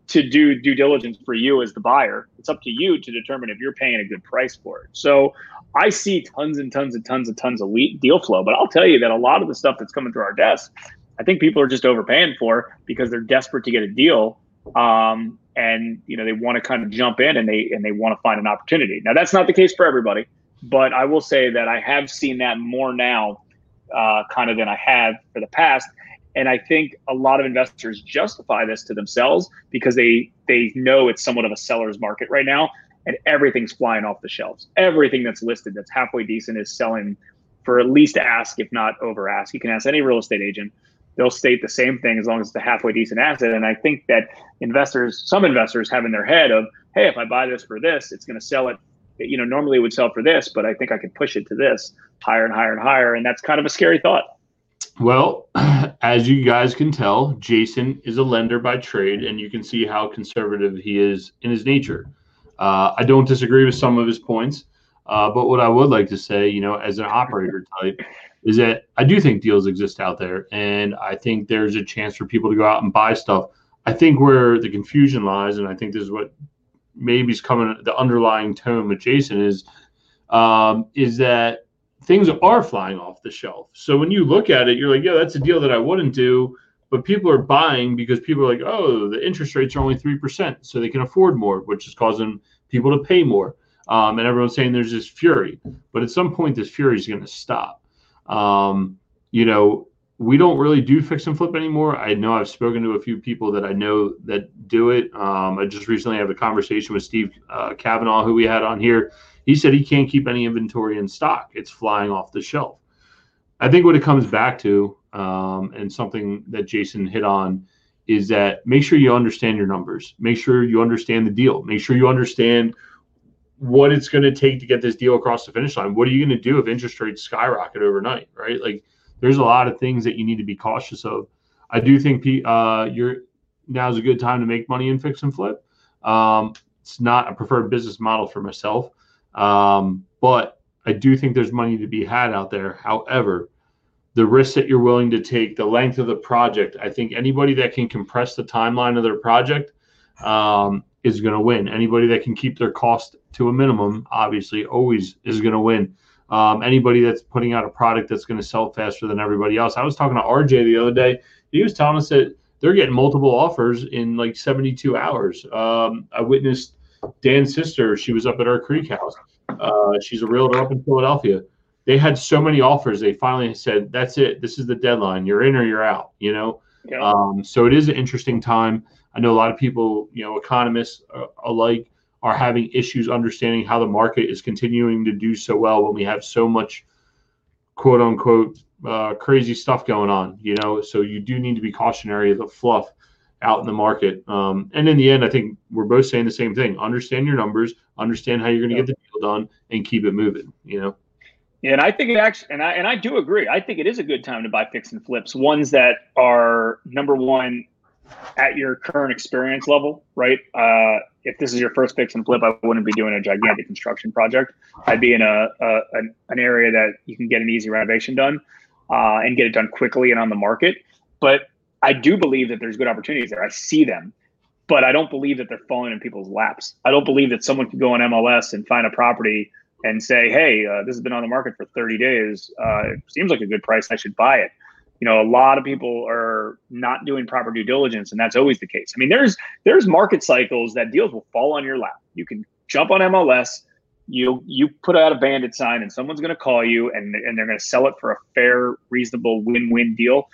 to 0.09 0.29
do 0.31 0.59
due 0.59 0.75
diligence 0.75 1.19
for 1.27 1.35
you 1.35 1.61
as 1.61 1.75
the 1.75 1.81
buyer. 1.81 2.29
It's 2.39 2.49
up 2.49 2.63
to 2.63 2.71
you 2.71 2.99
to 2.99 3.13
determine 3.13 3.51
if 3.51 3.59
you're 3.59 3.75
paying 3.75 4.01
a 4.01 4.05
good 4.05 4.25
price 4.25 4.57
for 4.57 4.81
it. 4.85 4.89
So 4.93 5.35
I 5.75 5.91
see 5.91 6.23
tons 6.23 6.57
and 6.57 6.73
tons 6.73 6.95
and 6.95 7.05
tons 7.05 7.29
and 7.29 7.37
tons 7.37 7.61
of 7.61 7.69
deal 8.01 8.21
flow, 8.21 8.43
but 8.43 8.55
I'll 8.55 8.69
tell 8.69 8.87
you 8.87 8.99
that 9.01 9.11
a 9.11 9.17
lot 9.17 9.43
of 9.43 9.49
the 9.49 9.55
stuff 9.55 9.77
that's 9.79 9.93
coming 9.93 10.15
through 10.15 10.23
our 10.23 10.33
desk, 10.33 10.73
I 11.21 11.25
think 11.25 11.41
people 11.41 11.61
are 11.61 11.67
just 11.67 11.85
overpaying 11.85 12.37
for 12.39 12.75
because 12.87 13.11
they're 13.11 13.21
desperate 13.21 13.65
to 13.65 13.71
get 13.71 13.83
a 13.83 13.89
deal. 13.89 14.39
Um, 14.75 15.39
and 15.59 16.01
you 16.07 16.17
know 16.17 16.25
they 16.25 16.33
want 16.33 16.55
to 16.57 16.61
kind 16.61 16.85
of 16.85 16.91
jump 16.91 17.19
in 17.19 17.37
and 17.37 17.49
they 17.49 17.71
and 17.73 17.85
they 17.85 17.91
want 17.91 18.17
to 18.17 18.23
find 18.23 18.39
an 18.39 18.47
opportunity. 18.47 19.03
Now 19.05 19.13
that's 19.13 19.33
not 19.33 19.47
the 19.49 19.53
case 19.53 19.75
for 19.75 19.85
everybody, 19.85 20.27
but 20.63 20.93
I 20.93 21.05
will 21.05 21.21
say 21.21 21.51
that 21.51 21.67
I 21.69 21.81
have 21.81 22.09
seen 22.09 22.39
that 22.39 22.59
more 22.59 22.95
now, 22.95 23.43
uh, 23.95 24.23
kind 24.31 24.51
of 24.51 24.57
than 24.57 24.69
I 24.69 24.77
have 24.77 25.17
for 25.33 25.41
the 25.41 25.49
past. 25.49 25.89
And 26.37 26.49
I 26.49 26.59
think 26.59 26.95
a 27.09 27.15
lot 27.15 27.41
of 27.41 27.47
investors 27.47 28.01
justify 28.01 28.65
this 28.65 28.85
to 28.85 28.95
themselves 28.95 29.51
because 29.71 29.97
they 29.97 30.31
they 30.47 30.73
know 30.77 31.09
it's 31.09 31.25
somewhat 31.25 31.45
of 31.45 31.51
a 31.51 31.57
seller's 31.57 31.99
market 31.99 32.31
right 32.31 32.47
now, 32.47 32.71
and 33.05 33.19
everything's 33.27 33.73
flying 33.73 34.05
off 34.05 34.21
the 34.21 34.29
shelves. 34.29 34.69
Everything 34.77 35.25
that's 35.25 35.43
listed 35.43 35.75
that's 35.75 35.91
halfway 35.91 36.23
decent 36.23 36.57
is 36.57 36.71
selling 36.71 37.17
for 37.65 37.81
at 37.81 37.91
least 37.91 38.17
ask, 38.17 38.61
if 38.61 38.71
not 38.71 38.95
over 39.03 39.29
ask. 39.29 39.53
You 39.53 39.61
can 39.61 39.71
ask 39.71 39.87
any 39.87 40.03
real 40.03 40.19
estate 40.19 40.41
agent 40.41 40.73
they'll 41.19 41.31
state 41.31 41.61
the 41.61 41.69
same 41.69 41.99
thing 41.99 42.19
as 42.19 42.27
long 42.27 42.41
as 42.41 42.47
it's 42.47 42.57
a 42.57 42.61
halfway 42.61 42.93
decent 42.93 43.21
asset. 43.21 43.51
And 43.51 43.67
I 43.67 43.75
think 43.75 44.05
that 44.07 44.29
investors, 44.61 45.25
some 45.27 45.45
investors 45.45 45.91
have 45.91 46.05
in 46.05 46.13
their 46.13 46.25
head 46.25 46.51
of, 46.53 46.65
hey, 46.95 47.09
if 47.09 47.19
I 47.19 47.25
buy 47.25 47.47
this 47.47 47.65
for 47.65 47.79
this, 47.81 48.13
it's 48.13 48.25
going 48.25 48.39
to 48.39 48.45
sell 48.45 48.69
it. 48.69 48.79
You 49.19 49.37
know, 49.37 49.45
normally 49.45 49.79
it 49.79 49.81
would 49.81 49.93
sell 49.93 50.11
for 50.13 50.23
this, 50.23 50.49
but 50.55 50.65
I 50.65 50.75
think 50.75 50.93
I 50.93 50.97
could 50.97 51.13
push 51.15 51.37
it 51.37 51.47
to 51.49 51.57
this 51.57 51.93
higher 52.23 52.45
and 52.45 52.55
higher 52.55 52.73
and 52.73 52.81
higher. 52.81 53.17
And 53.17 53.27
that's 53.27 53.43
kind 53.43 53.59
of 53.59 53.67
a 53.67 53.69
scary 53.69 53.99
thought. 53.99 54.39
Well, 55.01 55.49
as 56.03 56.29
you 56.29 56.45
guys 56.45 56.73
can 56.73 56.93
tell, 56.93 57.33
Jason 57.41 58.01
is 58.05 58.19
a 58.19 58.23
lender 58.23 58.61
by 58.61 58.77
trade, 58.77 59.25
and 59.25 59.41
you 59.41 59.51
can 59.51 59.65
see 59.65 59.85
how 59.85 60.07
conservative 60.07 60.77
he 60.77 61.01
is 61.01 61.33
in 61.43 61.51
his 61.51 61.65
nature. 61.65 62.09
Uh, 62.61 62.95
I 62.97 63.03
don't 63.03 63.27
disagree 63.27 63.65
with 63.65 63.75
some 63.75 63.99
of 63.99 64.07
his 64.07 64.21
points, 64.21 64.67
uh, 65.07 65.31
but 65.31 65.49
what 65.49 65.59
I 65.59 65.69
would 65.69 65.89
like 65.89 66.09
to 66.09 66.17
say, 66.17 66.49
you 66.49 66.61
know, 66.61 66.77
as 66.77 67.01
an 67.01 67.05
operator 67.09 67.65
type, 67.81 68.01
is 68.49 68.57
that 68.57 68.85
I 68.97 69.05
do 69.05 69.21
think 69.21 69.43
deals 69.43 69.67
exist 69.67 70.01
out 70.01 70.19
there, 70.19 70.47
and 70.53 70.95
I 70.95 71.15
think 71.15 71.49
there's 71.49 71.77
a 71.77 71.85
chance 71.85 72.17
for 72.17 72.25
people 72.25 72.49
to 72.49 72.57
go 72.57 72.65
out 72.65 72.83
and 72.83 72.91
buy 72.91 73.13
stuff. 73.13 73.51
I 73.85 73.93
think 73.93 74.19
where 74.19 74.59
the 74.59 74.71
confusion 74.71 75.23
lies, 75.27 75.59
and 75.59 75.69
I 75.69 75.75
think 75.75 75.93
this 75.93 76.03
is 76.03 76.11
what 76.11 76.33
maybe 76.97 77.31
is 77.31 77.43
coming 77.43 77.77
the 77.85 77.95
underlying 77.95 78.55
tone 78.55 78.89
with 78.89 79.01
Jason 79.01 79.43
is 79.43 79.65
um, 80.31 80.87
is 80.95 81.19
that 81.19 81.67
things 82.05 82.31
are 82.31 82.63
flying 82.63 82.99
off 82.99 83.21
the 83.23 83.31
shelf. 83.31 83.69
So 83.75 83.99
when 83.99 84.11
you 84.11 84.25
look 84.25 84.49
at 84.49 84.67
it, 84.67 84.79
you're 84.79 84.95
like, 84.97 85.05
yeah, 85.05 85.13
that's 85.13 85.35
a 85.35 85.41
deal 85.41 85.61
that 85.61 85.71
I 85.71 85.77
wouldn't 85.77 86.15
do. 86.15 86.57
But 86.89 87.05
people 87.05 87.31
are 87.31 87.43
buying 87.43 87.97
because 87.97 88.19
people 88.19 88.47
are 88.47 88.55
like, 88.55 88.65
oh, 88.65 89.11
the 89.11 89.27
interest 89.27 89.55
rates 89.57 89.77
are 89.77 89.81
only 89.81 89.99
three 89.99 90.17
percent, 90.17 90.57
so 90.63 90.81
they 90.81 90.89
can 90.89 91.03
afford 91.03 91.37
more, 91.37 91.61
which 91.61 91.87
is 91.87 91.95
causing 91.95 92.41
people 92.71 92.97
to 92.97 93.05
pay 93.05 93.23
more. 93.25 93.57
Um, 93.89 94.19
and 94.19 94.27
everyone's 94.27 94.55
saying 94.55 94.73
there's 94.73 94.93
this 94.93 95.07
fury, 95.07 95.61
but 95.93 96.03
at 96.03 96.11
some 96.11 96.35
point 96.35 96.57
this 96.57 96.71
fury 96.71 96.97
is 96.97 97.07
going 97.07 97.21
to 97.21 97.27
stop. 97.27 97.83
Um, 98.29 98.99
you 99.31 99.45
know, 99.45 99.89
we 100.19 100.37
don't 100.37 100.59
really 100.59 100.81
do 100.81 101.01
fix 101.01 101.27
and 101.27 101.37
flip 101.37 101.55
anymore. 101.55 101.97
I 101.97 102.15
know 102.15 102.35
I've 102.35 102.49
spoken 102.49 102.83
to 102.83 102.93
a 102.93 103.01
few 103.01 103.19
people 103.19 103.53
that 103.53 103.65
I 103.65 103.73
know 103.73 104.15
that 104.25 104.69
do 104.69 104.91
it. 104.91 105.15
Um, 105.15 105.59
I 105.59 105.67
just 105.67 105.87
recently 105.87 106.19
had 106.19 106.29
a 106.29 106.35
conversation 106.35 106.93
with 106.93 107.05
Steve 107.05 107.31
uh, 107.49 107.75
Kavanaugh, 107.75 108.25
who 108.25 108.35
we 108.35 108.45
had 108.45 108.63
on 108.65 108.81
here. 108.81 109.13
He 109.47 109.55
said 109.55 109.73
he 109.73 109.85
can't 109.85 110.11
keep 110.11 110.27
any 110.27 110.45
inventory 110.45 110.99
in 110.99 111.07
stock; 111.07 111.51
it's 111.55 111.71
flying 111.71 112.11
off 112.11 112.33
the 112.33 112.43
shelf. 112.43 112.79
I 113.61 113.69
think 113.69 113.85
what 113.85 113.97
it 113.97 114.03
comes 114.03 114.27
back 114.27 114.59
to, 114.61 114.97
um, 115.13 115.73
and 115.75 115.93
something 115.93 116.45
that 116.49 116.67
Jason 116.67 117.07
hit 117.07 117.25
on, 117.25 117.67
is 118.09 118.29
that 118.29 118.67
make 118.67 118.83
sure 118.83 118.99
you 118.99 119.15
understand 119.15 119.57
your 119.57 119.67
numbers. 119.67 120.15
Make 120.19 120.37
sure 120.37 120.65
you 120.65 120.83
understand 120.83 121.27
the 121.27 121.31
deal. 121.31 121.63
Make 121.63 121.81
sure 121.81 121.97
you 121.97 122.09
understand 122.09 122.75
what 123.59 123.93
it's 123.93 124.09
going 124.09 124.25
to 124.25 124.33
take 124.33 124.61
to 124.61 124.67
get 124.67 124.81
this 124.81 124.97
deal 124.97 125.17
across 125.17 125.47
the 125.47 125.53
finish 125.53 125.77
line. 125.77 125.95
What 125.95 126.09
are 126.09 126.11
you 126.11 126.25
going 126.25 126.37
to 126.37 126.43
do 126.43 126.59
if 126.59 126.69
interest 126.69 127.01
rates 127.01 127.23
skyrocket 127.23 127.83
overnight, 127.83 128.29
right? 128.35 128.61
Like, 128.61 128.85
there's 129.21 129.39
a 129.39 129.43
lot 129.43 129.67
of 129.67 129.79
things 129.79 130.05
that 130.05 130.17
you 130.17 130.25
need 130.25 130.39
to 130.39 130.45
be 130.45 130.55
cautious 130.55 131.05
of. 131.05 131.27
I 131.71 131.81
do 131.81 131.99
think 131.99 132.25
uh, 132.47 132.89
you're 132.91 133.17
now's 133.67 133.99
a 133.99 134.03
good 134.03 134.19
time 134.19 134.41
to 134.41 134.47
make 134.47 134.69
money 134.69 134.89
in 134.89 134.99
fix 134.99 135.23
and 135.23 135.35
flip. 135.35 135.65
Um, 136.03 136.55
it's 136.81 137.01
not 137.01 137.31
a 137.31 137.35
preferred 137.35 137.69
business 137.69 138.01
model 138.01 138.27
for 138.27 138.41
myself, 138.41 138.93
um, 139.35 140.07
but 140.21 140.61
I 140.87 140.93
do 140.93 141.17
think 141.17 141.35
there's 141.35 141.53
money 141.53 141.77
to 141.77 141.87
be 141.87 142.05
had 142.05 142.33
out 142.33 142.51
there. 142.51 142.79
However, 142.83 143.51
the 144.15 144.25
risks 144.25 144.55
that 144.55 144.69
you're 144.69 144.79
willing 144.79 145.11
to 145.11 145.21
take, 145.21 145.55
the 145.55 145.67
length 145.67 145.99
of 145.99 146.07
the 146.07 146.17
project, 146.17 146.77
I 146.81 146.89
think 146.89 147.13
anybody 147.13 147.53
that 147.55 147.75
can 147.75 147.89
compress 147.89 148.35
the 148.35 148.45
timeline 148.45 148.97
of 148.97 149.03
their 149.03 149.19
project 149.19 149.73
um, 150.25 150.83
is 151.15 151.21
going 151.21 151.35
to 151.35 151.41
win. 151.41 151.69
Anybody 151.69 152.07
that 152.09 152.23
can 152.23 152.35
keep 152.35 152.59
their 152.59 152.71
cost 152.71 153.17
to 153.33 153.49
a 153.49 153.53
minimum, 153.53 154.07
obviously, 154.11 154.65
always 154.67 155.17
is 155.25 155.41
going 155.41 155.53
to 155.53 155.61
win. 155.61 155.95
Um, 156.31 156.63
anybody 156.63 157.01
that's 157.01 157.23
putting 157.23 157.55
out 157.55 157.65
a 157.65 157.69
product 157.69 158.09
that's 158.09 158.25
going 158.25 158.39
to 158.39 158.47
sell 158.47 158.71
faster 158.73 159.07
than 159.07 159.19
everybody 159.19 159.57
else. 159.57 159.77
I 159.77 159.83
was 159.83 159.97
talking 159.97 160.17
to 160.17 160.23
RJ 160.23 160.65
the 160.65 160.77
other 160.77 160.93
day. 160.93 161.21
He 161.53 161.63
was 161.63 161.73
telling 161.73 161.97
us 161.97 162.09
that 162.11 162.37
they're 162.61 162.75
getting 162.75 162.95
multiple 162.95 163.35
offers 163.35 163.85
in 163.85 164.17
like 164.17 164.37
72 164.37 164.97
hours. 164.97 165.47
Um, 165.53 166.09
I 166.13 166.21
witnessed 166.21 166.75
Dan's 167.23 167.55
sister. 167.55 167.97
She 167.97 168.13
was 168.13 168.27
up 168.27 168.41
at 168.41 168.49
our 168.49 168.61
Creek 168.61 168.91
house. 168.91 169.15
Uh, 169.49 169.93
she's 170.03 170.23
a 170.23 170.27
realtor 170.27 170.61
up 170.61 170.73
in 170.73 170.83
Philadelphia. 170.83 171.43
They 171.87 171.97
had 171.97 172.19
so 172.19 172.41
many 172.41 172.61
offers. 172.61 173.01
They 173.01 173.15
finally 173.15 173.55
said, 173.55 173.91
"That's 173.91 174.19
it. 174.19 174.43
This 174.43 174.59
is 174.59 174.67
the 174.67 174.75
deadline. 174.75 175.25
You're 175.25 175.45
in 175.45 175.57
or 175.57 175.65
you're 175.65 175.83
out." 175.83 176.11
You 176.19 176.33
know. 176.33 176.61
Yeah. 176.85 177.01
Um, 177.01 177.43
so 177.43 177.67
it 177.67 177.73
is 177.73 177.89
an 177.89 177.95
interesting 177.95 178.41
time. 178.41 178.85
I 179.15 179.21
know 179.21 179.33
a 179.33 179.37
lot 179.37 179.51
of 179.51 179.57
people, 179.57 180.09
you 180.13 180.25
know, 180.25 180.37
economists 180.37 181.03
uh, 181.15 181.27
alike, 181.45 181.91
are 182.23 182.37
having 182.37 182.71
issues 182.73 183.09
understanding 183.09 183.65
how 183.65 183.79
the 183.79 183.87
market 183.87 184.29
is 184.29 184.43
continuing 184.43 185.05
to 185.05 185.13
do 185.13 185.35
so 185.35 185.57
well 185.57 185.85
when 185.85 185.95
we 185.95 186.05
have 186.05 186.25
so 186.25 186.49
much 186.49 186.85
quote 187.77 188.01
unquote 188.01 188.59
uh, 188.87 189.15
crazy 189.15 189.55
stuff 189.55 189.87
going 189.87 190.11
on, 190.11 190.39
you 190.41 190.55
know. 190.57 190.81
So 190.81 191.01
you 191.01 191.21
do 191.21 191.39
need 191.39 191.55
to 191.55 191.61
be 191.61 191.73
cautionary 191.73 192.31
of 192.31 192.39
the 192.39 192.47
fluff 192.47 192.93
out 193.43 193.61
in 193.61 193.67
the 193.67 193.73
market. 193.73 194.29
Um, 194.29 194.71
and 194.75 194.89
in 194.89 194.97
the 194.97 195.11
end, 195.11 195.25
I 195.25 195.31
think 195.31 195.57
we're 195.71 195.85
both 195.85 196.07
saying 196.07 196.25
the 196.25 196.31
same 196.31 196.55
thing: 196.55 196.79
understand 196.79 197.27
your 197.27 197.37
numbers, 197.37 197.75
understand 197.99 198.43
how 198.43 198.49
you're 198.49 198.67
going 198.67 198.71
to 198.71 198.77
get 198.77 198.87
the 198.87 198.95
deal 198.95 199.31
done, 199.31 199.49
and 199.71 199.85
keep 199.85 200.05
it 200.05 200.13
moving. 200.13 200.53
You 200.65 200.81
know. 200.81 200.97
Yeah, 201.63 201.73
and 201.73 201.81
I 201.81 201.91
think 201.91 202.11
it 202.11 202.17
actually, 202.17 202.49
and 202.51 202.63
I 202.63 202.73
and 202.73 202.87
I 202.87 202.95
do 202.95 203.19
agree. 203.19 203.49
I 203.49 203.61
think 203.61 203.79
it 203.79 203.87
is 203.87 203.99
a 203.99 204.05
good 204.05 204.23
time 204.23 204.43
to 204.45 204.49
buy 204.49 204.67
fix 204.71 204.93
and 204.93 205.05
flips, 205.05 205.35
ones 205.35 205.71
that 205.73 205.97
are 206.17 206.81
number 206.85 207.17
one 207.17 207.65
at 208.37 208.57
your 208.57 208.77
current 208.77 209.13
experience 209.13 209.67
level, 209.67 210.05
right? 210.15 210.39
Uh, 210.55 210.99
if 211.25 211.39
this 211.39 211.53
is 211.53 211.61
your 211.61 211.71
first 211.71 211.97
fix 211.97 212.15
and 212.15 212.25
flip, 212.25 212.43
I 212.43 212.55
wouldn't 212.63 212.87
be 212.87 212.93
doing 212.93 213.15
a 213.15 213.21
gigantic 213.21 213.67
construction 213.67 214.13
project. 214.13 214.53
I'd 214.87 215.01
be 215.01 215.13
in 215.13 215.23
a, 215.23 215.49
a 215.61 215.81
an, 215.93 216.39
area 216.39 216.71
that 216.73 216.95
you 217.07 217.17
can 217.17 217.29
get 217.29 217.43
an 217.43 217.51
easy 217.51 217.69
renovation 217.69 218.15
done 218.15 218.41
uh, 218.91 219.19
and 219.19 219.37
get 219.37 219.47
it 219.47 219.51
done 219.51 219.69
quickly 219.69 220.11
and 220.11 220.21
on 220.21 220.29
the 220.29 220.37
market. 220.37 220.77
But 221.21 221.49
I 221.83 221.93
do 221.93 222.17
believe 222.17 222.49
that 222.49 222.61
there's 222.61 222.77
good 222.77 222.87
opportunities 222.87 223.31
there. 223.31 223.43
I 223.43 223.49
see 223.49 223.85
them, 223.85 224.13
but 224.69 224.85
I 224.85 224.93
don't 224.93 225.11
believe 225.11 225.39
that 225.39 225.49
they're 225.49 225.61
falling 225.69 225.93
in 225.93 226.01
people's 226.01 226.29
laps. 226.29 226.75
I 226.85 226.91
don't 226.91 227.05
believe 227.05 227.31
that 227.31 227.45
someone 227.45 227.69
could 227.69 227.81
go 227.81 227.95
on 227.95 228.01
MLS 228.01 228.53
and 228.53 228.67
find 228.67 228.87
a 228.87 228.91
property 228.91 229.51
and 229.85 230.03
say, 230.03 230.31
"Hey, 230.31 230.67
uh, 230.67 230.83
this 230.85 230.97
has 230.97 231.01
been 231.01 231.13
on 231.13 231.23
the 231.23 231.29
market 231.29 231.57
for 231.57 231.67
30 231.67 231.99
days. 231.99 232.51
Uh, 232.61 232.93
it 232.93 233.03
seems 233.09 233.31
like 233.31 233.41
a 233.41 233.47
good 233.47 233.63
price. 233.63 233.89
I 233.91 233.97
should 233.97 234.17
buy 234.17 234.39
it." 234.39 234.51
You 235.01 235.07
know, 235.07 235.21
a 235.21 235.29
lot 235.29 235.59
of 235.59 235.65
people 235.65 236.07
are 236.09 236.59
not 236.71 237.05
doing 237.05 237.27
proper 237.27 237.51
due 237.51 237.63
diligence, 237.63 238.11
and 238.11 238.21
that's 238.21 238.35
always 238.35 238.59
the 238.59 238.67
case. 238.67 238.93
I 238.97 238.99
mean, 238.99 239.09
there's 239.09 239.37
there's 239.65 239.87
market 239.87 240.23
cycles 240.23 240.75
that 240.75 240.91
deals 240.91 241.13
will 241.13 241.27
fall 241.33 241.53
on 241.55 241.65
your 241.65 241.79
lap. 241.79 242.01
You 242.15 242.27
can 242.27 242.45
jump 242.67 242.91
on 242.91 243.01
MLS, 243.01 243.63
you 244.09 244.43
you 244.47 244.69
put 244.83 244.97
out 244.97 245.13
a 245.13 245.15
bandit 245.15 245.55
sign, 245.55 245.83
and 245.83 245.93
someone's 245.93 246.21
going 246.21 246.31
to 246.31 246.37
call 246.37 246.65
you, 246.65 246.93
and 246.93 247.15
and 247.15 247.39
they're 247.39 247.47
going 247.47 247.59
to 247.59 247.65
sell 247.65 247.87
it 247.87 247.95
for 248.01 248.13
a 248.13 248.17
fair, 248.35 248.77
reasonable 248.91 249.43
win-win 249.43 249.95
deal. 249.95 250.29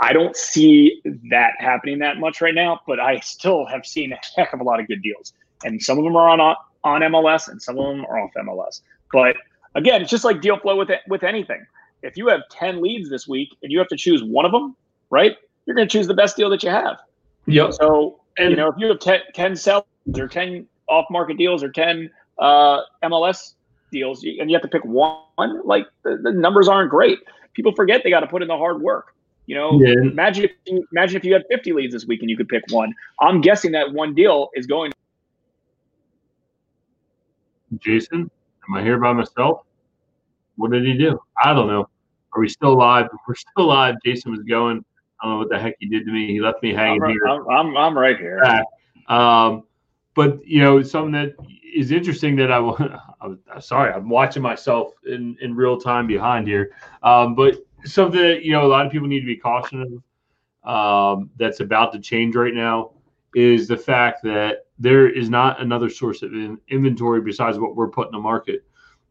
I 0.00 0.12
don't 0.12 0.36
see 0.36 1.02
that 1.30 1.54
happening 1.58 1.98
that 1.98 2.18
much 2.18 2.40
right 2.40 2.54
now, 2.54 2.80
but 2.86 3.00
I 3.00 3.18
still 3.18 3.66
have 3.66 3.84
seen 3.84 4.12
a 4.12 4.18
heck 4.36 4.52
of 4.52 4.60
a 4.60 4.64
lot 4.64 4.78
of 4.78 4.86
good 4.86 5.02
deals, 5.02 5.32
and 5.64 5.82
some 5.82 5.98
of 5.98 6.04
them 6.04 6.14
are 6.14 6.28
on 6.28 6.56
on 6.84 7.00
MLS, 7.00 7.48
and 7.48 7.60
some 7.60 7.78
of 7.78 7.84
them 7.84 8.04
are 8.04 8.20
off 8.20 8.30
MLS. 8.36 8.82
But 9.12 9.36
again, 9.74 10.02
it's 10.02 10.10
just 10.10 10.24
like 10.24 10.40
deal 10.40 10.56
flow 10.58 10.76
with 10.76 10.90
it, 10.90 11.00
with 11.08 11.24
anything 11.24 11.66
if 12.02 12.16
you 12.16 12.28
have 12.28 12.42
10 12.50 12.82
leads 12.82 13.10
this 13.10 13.26
week 13.26 13.50
and 13.62 13.72
you 13.72 13.78
have 13.78 13.88
to 13.88 13.96
choose 13.96 14.22
one 14.22 14.44
of 14.44 14.52
them, 14.52 14.76
right? 15.10 15.36
You're 15.66 15.76
going 15.76 15.88
to 15.88 15.92
choose 15.92 16.06
the 16.06 16.14
best 16.14 16.36
deal 16.36 16.50
that 16.50 16.62
you 16.62 16.70
have. 16.70 16.98
Yep. 17.46 17.74
So, 17.74 18.20
and, 18.36 18.50
you 18.50 18.56
know, 18.56 18.68
if 18.68 18.74
you 18.78 18.86
have 18.88 19.00
10, 19.00 19.20
10 19.34 19.56
sellers 19.56 19.84
or 20.16 20.28
10 20.28 20.66
off 20.88 21.06
market 21.10 21.36
deals 21.36 21.62
or 21.62 21.70
10 21.70 22.10
uh, 22.38 22.80
MLS 23.04 23.54
deals 23.90 24.22
and 24.22 24.50
you 24.50 24.56
have 24.56 24.62
to 24.62 24.68
pick 24.68 24.84
one, 24.84 25.22
like 25.64 25.86
the, 26.04 26.18
the 26.22 26.32
numbers 26.32 26.68
aren't 26.68 26.90
great. 26.90 27.18
People 27.54 27.72
forget 27.74 28.02
they 28.04 28.10
got 28.10 28.20
to 28.20 28.26
put 28.26 28.42
in 28.42 28.48
the 28.48 28.56
hard 28.56 28.80
work. 28.80 29.14
You 29.46 29.54
know, 29.54 29.80
yeah. 29.80 29.94
imagine 30.02 30.44
if 30.44 30.50
you, 30.66 30.86
imagine 30.92 31.16
if 31.16 31.24
you 31.24 31.32
had 31.32 31.42
50 31.50 31.72
leads 31.72 31.94
this 31.94 32.06
week 32.06 32.20
and 32.20 32.28
you 32.28 32.36
could 32.36 32.48
pick 32.48 32.64
one. 32.68 32.92
I'm 33.20 33.40
guessing 33.40 33.72
that 33.72 33.92
one 33.92 34.14
deal 34.14 34.50
is 34.54 34.66
going. 34.66 34.92
Jason, 37.78 38.30
am 38.68 38.74
I 38.74 38.82
here 38.82 38.98
by 38.98 39.14
myself? 39.14 39.62
What 40.58 40.72
did 40.72 40.84
he 40.84 40.94
do? 40.94 41.18
I 41.42 41.54
don't 41.54 41.68
know. 41.68 41.88
Are 42.32 42.40
we 42.40 42.48
still 42.48 42.76
live? 42.76 43.08
We're 43.28 43.34
still 43.34 43.66
live. 43.66 43.94
Jason 44.04 44.32
was 44.32 44.42
going. 44.42 44.84
I 45.20 45.26
don't 45.26 45.34
know 45.34 45.38
what 45.38 45.48
the 45.48 45.58
heck 45.58 45.74
he 45.80 45.88
did 45.88 46.04
to 46.04 46.12
me. 46.12 46.26
He 46.28 46.40
left 46.40 46.62
me 46.62 46.74
hanging 46.74 47.02
I'm, 47.02 47.10
here. 47.10 47.26
I'm, 47.26 47.48
I'm, 47.48 47.76
I'm 47.76 47.98
right 47.98 48.18
here. 48.18 48.42
Um, 49.08 49.64
but 50.14 50.44
you 50.44 50.60
know, 50.60 50.82
something 50.82 51.12
that 51.12 51.34
is 51.74 51.92
interesting 51.92 52.36
that 52.36 52.50
I, 52.52 52.58
I'm 53.20 53.40
sorry, 53.60 53.92
I'm 53.92 54.08
watching 54.08 54.42
myself 54.42 54.92
in, 55.06 55.36
in 55.40 55.54
real 55.54 55.80
time 55.80 56.06
behind 56.06 56.46
here. 56.46 56.72
Um, 57.02 57.34
but 57.34 57.56
something 57.84 58.20
that, 58.20 58.42
you 58.42 58.52
know, 58.52 58.66
a 58.66 58.68
lot 58.68 58.86
of 58.86 58.92
people 58.92 59.08
need 59.08 59.20
to 59.20 59.26
be 59.26 59.36
cautious 59.36 59.78
of 60.64 61.18
um, 61.18 61.30
that's 61.38 61.60
about 61.60 61.92
to 61.92 62.00
change 62.00 62.34
right 62.34 62.54
now 62.54 62.92
is 63.34 63.68
the 63.68 63.76
fact 63.76 64.22
that 64.24 64.66
there 64.78 65.08
is 65.08 65.30
not 65.30 65.60
another 65.60 65.88
source 65.88 66.22
of 66.22 66.32
in, 66.32 66.58
inventory 66.68 67.20
besides 67.20 67.58
what 67.58 67.76
we're 67.76 67.88
putting 67.88 68.14
in 68.14 68.18
the 68.18 68.22
market 68.22 68.64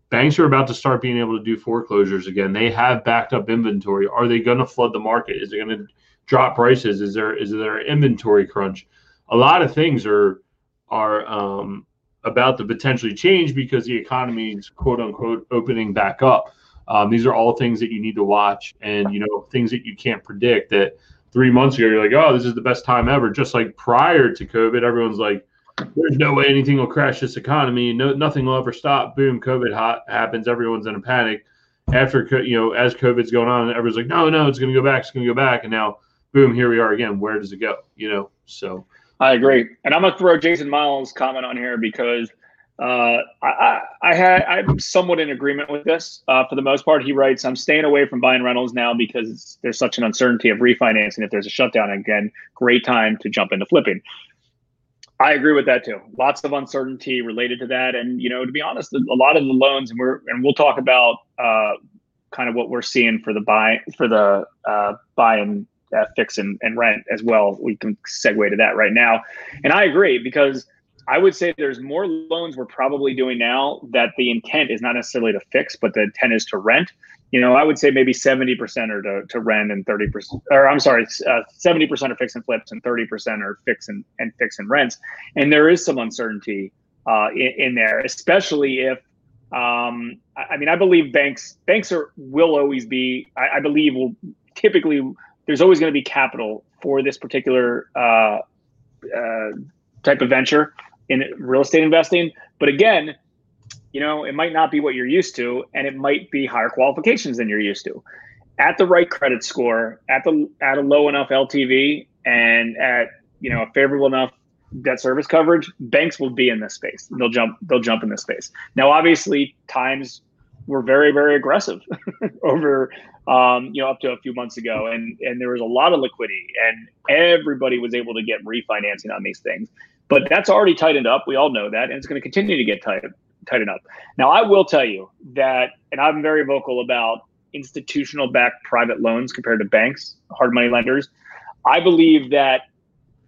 banks 0.10 0.40
are 0.40 0.46
about 0.46 0.68
to 0.68 0.74
start 0.74 1.02
being 1.02 1.18
able 1.18 1.38
to 1.38 1.44
do 1.44 1.58
foreclosures 1.58 2.28
again. 2.28 2.54
They 2.54 2.72
have 2.72 3.04
backed 3.04 3.34
up 3.34 3.50
inventory. 3.50 4.08
Are 4.08 4.28
they 4.28 4.40
going 4.40 4.60
to 4.60 4.66
flood 4.66 4.94
the 4.94 5.00
market? 5.00 5.42
Is 5.42 5.54
it 5.54 5.58
going 5.58 5.78
to 5.78 5.88
drop 6.26 6.56
prices? 6.56 7.02
Is 7.02 7.14
there 7.14 7.36
is 7.36 7.52
there 7.52 7.80
an 7.80 7.88
inventory 7.88 8.46
crunch? 8.46 8.88
A 9.30 9.36
lot 9.36 9.62
of 9.62 9.74
things 9.74 10.06
are 10.06 10.42
are 10.90 11.26
um, 11.28 11.86
about 12.24 12.58
to 12.58 12.66
potentially 12.66 13.14
change 13.14 13.56
because 13.56 13.86
the 13.86 13.96
economy 13.96 14.52
is 14.52 14.70
quote 14.70 15.00
unquote 15.00 15.48
opening 15.52 15.94
back 15.94 16.22
up. 16.22 16.54
Um, 16.88 17.10
these 17.10 17.26
are 17.26 17.34
all 17.34 17.56
things 17.56 17.80
that 17.82 17.92
you 17.92 18.02
need 18.02 18.16
to 18.16 18.24
watch, 18.24 18.76
and 18.82 19.14
you 19.14 19.20
know 19.20 19.48
things 19.52 19.72
that 19.72 19.86
you 19.86 19.96
can't 19.96 20.24
predict. 20.24 20.70
That 20.70 20.98
three 21.32 21.52
months 21.52 21.78
ago 21.78 21.88
you're 21.88 22.04
like, 22.04 22.14
oh, 22.14 22.34
this 22.36 22.46
is 22.46 22.56
the 22.56 22.62
best 22.62 22.86
time 22.86 23.10
ever. 23.10 23.30
Just 23.30 23.54
like 23.54 23.76
prior 23.78 24.32
to 24.34 24.46
COVID, 24.46 24.84
everyone's 24.84 25.20
like, 25.20 25.47
there's 25.78 26.18
no 26.18 26.34
way 26.34 26.46
anything 26.48 26.78
will 26.78 26.88
crash 26.88 27.20
this 27.20 27.38
economy. 27.38 27.94
No, 27.94 28.14
nothing 28.14 28.46
will 28.46 28.58
ever 28.58 28.74
stop. 28.74 29.16
Boom, 29.16 29.40
COVID 29.40 29.74
hot 29.74 30.04
happens. 30.08 30.48
Everyone's 30.48 30.88
in 30.88 30.96
a 30.96 31.02
panic. 31.02 31.46
After 31.94 32.44
you 32.44 32.58
know, 32.58 32.74
as 32.74 32.94
COVID's 32.94 33.32
going 33.32 33.48
on, 33.48 33.70
everyone's 33.70 33.96
like, 33.96 34.08
no, 34.08 34.30
no, 34.30 34.48
it's 34.48 34.60
going 34.60 34.74
to 34.74 34.80
go 34.80 34.84
back. 34.84 35.02
It's 35.02 35.12
going 35.12 35.26
to 35.26 35.34
go 35.34 35.36
back. 35.36 35.64
And 35.64 35.72
now, 35.72 36.00
boom, 36.34 36.54
here 36.54 36.70
we 36.70 36.80
are 36.80 36.92
again. 36.92 37.20
Where 37.20 37.40
does 37.40 37.54
it 37.54 37.58
go? 37.58 37.78
You 37.96 38.10
know, 38.10 38.30
so. 38.46 38.86
I 39.20 39.34
agree, 39.34 39.68
and 39.84 39.96
I'm 39.96 40.04
gonna 40.04 40.16
throw 40.16 40.38
Jason 40.38 40.70
Miles' 40.70 41.12
comment 41.12 41.44
on 41.44 41.58
here 41.58 41.76
because 41.76 42.30
uh, 42.78 43.18
I, 43.42 43.80
I, 44.04 44.14
had 44.14 44.44
I'm 44.44 44.78
somewhat 44.80 45.20
in 45.20 45.32
agreement 45.32 45.72
with 45.72 45.86
this 45.86 46.22
uh, 46.28 46.44
for 46.48 46.56
the 46.56 46.62
most 46.62 46.86
part. 46.86 47.04
He 47.04 47.14
writes, 47.14 47.44
"I'm 47.44 47.56
staying 47.56 47.84
away 47.84 48.06
from 48.06 48.22
buying 48.22 48.44
rentals 48.44 48.74
now 48.74 48.94
because 48.94 49.58
there's 49.64 49.80
such 49.80 49.98
an 49.98 50.04
uncertainty 50.04 50.50
of 50.50 50.60
refinancing. 50.60 51.24
If 51.24 51.32
there's 51.32 51.48
a 51.48 51.50
shutdown 51.50 51.90
again, 51.90 52.32
great 52.54 52.86
time 52.86 53.18
to 53.22 53.30
jump 53.30 53.52
into 53.52 53.66
flipping." 53.66 54.02
I 55.20 55.34
agree 55.34 55.54
with 55.54 55.66
that 55.66 55.84
too. 55.84 56.00
Lots 56.18 56.44
of 56.44 56.54
uncertainty 56.54 57.22
related 57.22 57.60
to 57.60 57.68
that, 57.68 57.96
and 57.96 58.22
you 58.22 58.30
know, 58.30 58.46
to 58.46 58.52
be 58.52 58.62
honest, 58.62 58.94
a 58.94 59.00
lot 59.08 59.36
of 59.36 59.44
the 59.44 59.54
loans, 59.54 59.90
and 59.90 60.00
we're 60.00 60.22
and 60.28 60.44
we'll 60.44 60.54
talk 60.54 60.78
about 60.78 61.18
uh, 61.40 61.74
kind 62.32 62.50
of 62.50 62.56
what 62.56 62.70
we're 62.70 62.84
seeing 62.84 63.20
for 63.20 63.34
the 63.34 63.42
buy 63.42 63.80
for 63.96 64.08
the 64.08 64.46
uh, 64.66 64.94
buy 65.16 65.38
and 65.38 65.66
uh, 65.96 66.06
fix 66.16 66.38
and, 66.38 66.60
and 66.62 66.78
rent 66.78 67.04
as 67.12 67.24
well. 67.24 67.58
We 67.60 67.78
can 67.78 67.98
segue 68.08 68.50
to 68.50 68.56
that 68.58 68.76
right 68.76 68.94
now, 68.94 69.24
and 69.64 69.74
I 69.74 69.86
agree 69.86 70.20
because 70.20 70.68
I 71.08 71.18
would 71.18 71.36
say 71.36 71.54
there's 71.58 71.80
more 71.80 72.06
loans 72.06 72.56
we're 72.56 72.66
probably 72.66 73.16
doing 73.16 73.40
now 73.40 73.82
that 73.92 74.10
the 74.18 74.30
intent 74.30 74.70
is 74.70 74.82
not 74.82 74.94
necessarily 74.94 75.32
to 75.32 75.40
fix, 75.52 75.76
but 75.76 75.94
the 75.94 76.04
intent 76.04 76.34
is 76.34 76.46
to 76.46 76.58
rent 76.58 76.92
you 77.32 77.42
know, 77.42 77.56
I 77.56 77.64
would 77.64 77.78
say 77.78 77.92
maybe 77.92 78.14
70% 78.14 78.90
are 78.90 79.02
to, 79.02 79.28
to 79.28 79.40
rent 79.40 79.72
and 79.72 79.86
30%, 79.86 80.42
or 80.50 80.68
I'm 80.68 80.80
sorry, 80.80 81.06
uh, 81.28 81.42
70% 81.58 82.10
are 82.10 82.16
fix 82.16 82.36
and 82.36 82.46
flips 82.46 82.72
and 82.72 82.82
30% 82.84 83.42
are 83.42 83.60
fix 83.66 83.90
and, 83.90 84.06
and 84.20 84.32
fix 84.40 84.60
and 84.60 84.70
rents. 84.70 84.98
And 85.36 85.52
there 85.52 85.70
is 85.70 85.84
some 85.84 85.98
uncertainty 85.98 86.72
uh, 87.06 87.30
in, 87.32 87.54
in, 87.58 87.76
there, 87.76 88.00
especially 88.00 88.80
if, 88.80 89.00
um, 89.52 90.20
I, 90.38 90.44
I, 90.52 90.58
mean, 90.58 90.70
I 90.70 90.76
believe 90.76 91.12
banks, 91.12 91.58
banks 91.66 91.92
are, 91.92 92.12
will 92.16 92.56
always 92.56 92.86
be, 92.86 93.28
I, 93.36 93.58
I 93.58 93.60
believe 93.60 93.94
will 93.96 94.16
typically, 94.56 95.02
there's 95.46 95.62
always 95.62 95.80
going 95.80 95.92
to 95.92 95.94
be 95.94 96.04
capital 96.04 96.64
for 96.82 97.02
this 97.02 97.18
particular 97.18 97.90
uh, 97.96 98.40
uh, 99.16 99.50
type 100.04 100.22
of 100.22 100.30
venture 100.30 100.74
in 101.10 101.24
real 101.38 101.62
estate 101.62 101.84
investing. 101.84 102.32
But 102.60 102.70
again, 102.70 103.16
you 103.94 104.02
know, 104.02 104.24
it 104.24 104.36
might 104.36 104.54
not 104.54 104.72
be 104.72 104.80
what 104.80 104.96
you're 104.96 105.08
used 105.08 105.36
to, 105.38 105.66
and 105.74 105.88
it 105.88 105.96
might 105.96 106.30
be 106.32 106.46
higher 106.46 106.70
qualifications 106.70 107.38
than 107.38 107.50
you're 107.50 107.60
used 107.60 107.84
to. 107.86 108.04
At 108.60 108.78
the 108.78 108.86
right 108.86 109.10
credit 109.10 109.44
score, 109.44 110.02
at 110.10 110.24
the 110.24 110.50
at 110.62 110.78
a 110.78 110.82
low 110.82 111.10
enough 111.10 111.30
LTV, 111.30 112.08
and 112.26 112.78
at 112.78 113.10
you 113.40 113.50
know 113.50 113.64
a 113.64 113.68
favorable 113.74 114.08
enough 114.08 114.32
debt 114.82 115.00
service 115.00 115.28
coverage, 115.28 115.72
banks 115.80 116.20
will 116.20 116.30
be 116.30 116.50
in 116.50 116.60
this 116.60 116.74
space. 116.74 117.10
They'll 117.18 117.30
jump. 117.30 117.58
They'll 117.62 117.80
jump 117.80 118.04
in 118.04 118.10
this 118.10 118.22
space. 118.22 118.52
Now, 118.76 118.92
obviously, 118.92 119.56
times 119.68 120.22
were 120.66 120.82
very 120.82 121.12
very 121.12 121.36
aggressive 121.36 121.80
over 122.44 122.92
um, 123.28 123.72
you 123.74 123.82
know 123.82 123.90
up 123.90 124.00
to 124.02 124.12
a 124.12 124.18
few 124.18 124.34
months 124.34 124.58
ago, 124.58 124.88
and 124.88 125.18
and 125.22 125.40
there 125.40 125.50
was 125.50 125.62
a 125.62 125.66
lot 125.66 125.94
of 125.94 126.00
liquidity, 126.00 126.48
and 126.68 126.90
everybody 127.10 127.80
was 127.80 127.94
able 127.94 128.14
to 128.14 128.24
get 128.24 128.44
refinancing 128.44 129.14
on 129.16 129.24
these 129.24 129.40
things. 129.40 129.70
But 130.10 130.30
that's 130.30 130.50
already 130.50 130.74
tightened 130.74 131.08
up. 131.08 131.26
We 131.28 131.36
all 131.36 131.52
know 131.52 131.70
that, 131.70 131.86
and 131.86 131.94
it's 131.94 132.08
going 132.08 132.20
to 132.20 132.24
continue 132.24 132.56
to 132.58 132.64
get 132.64 132.82
tight, 132.82 133.04
tighten 133.46 133.70
up. 133.70 133.82
Now, 134.18 134.30
I 134.30 134.42
will 134.42 134.66
tell 134.66 134.86
you 134.86 135.10
that, 135.34 135.72
and 135.92 136.02
I'm 136.02 136.22
very 136.22 136.44
vocal 136.44 136.82
about 136.82 137.22
institutional 137.54 138.32
backed 138.32 138.64
private 138.64 139.02
loans 139.02 139.32
compared 139.32 139.60
to 139.60 139.66
banks, 139.66 140.16
hard 140.32 140.54
money 140.54 140.70
lenders. 140.70 141.10
I 141.66 141.80
believe 141.80 142.32
that 142.32 142.64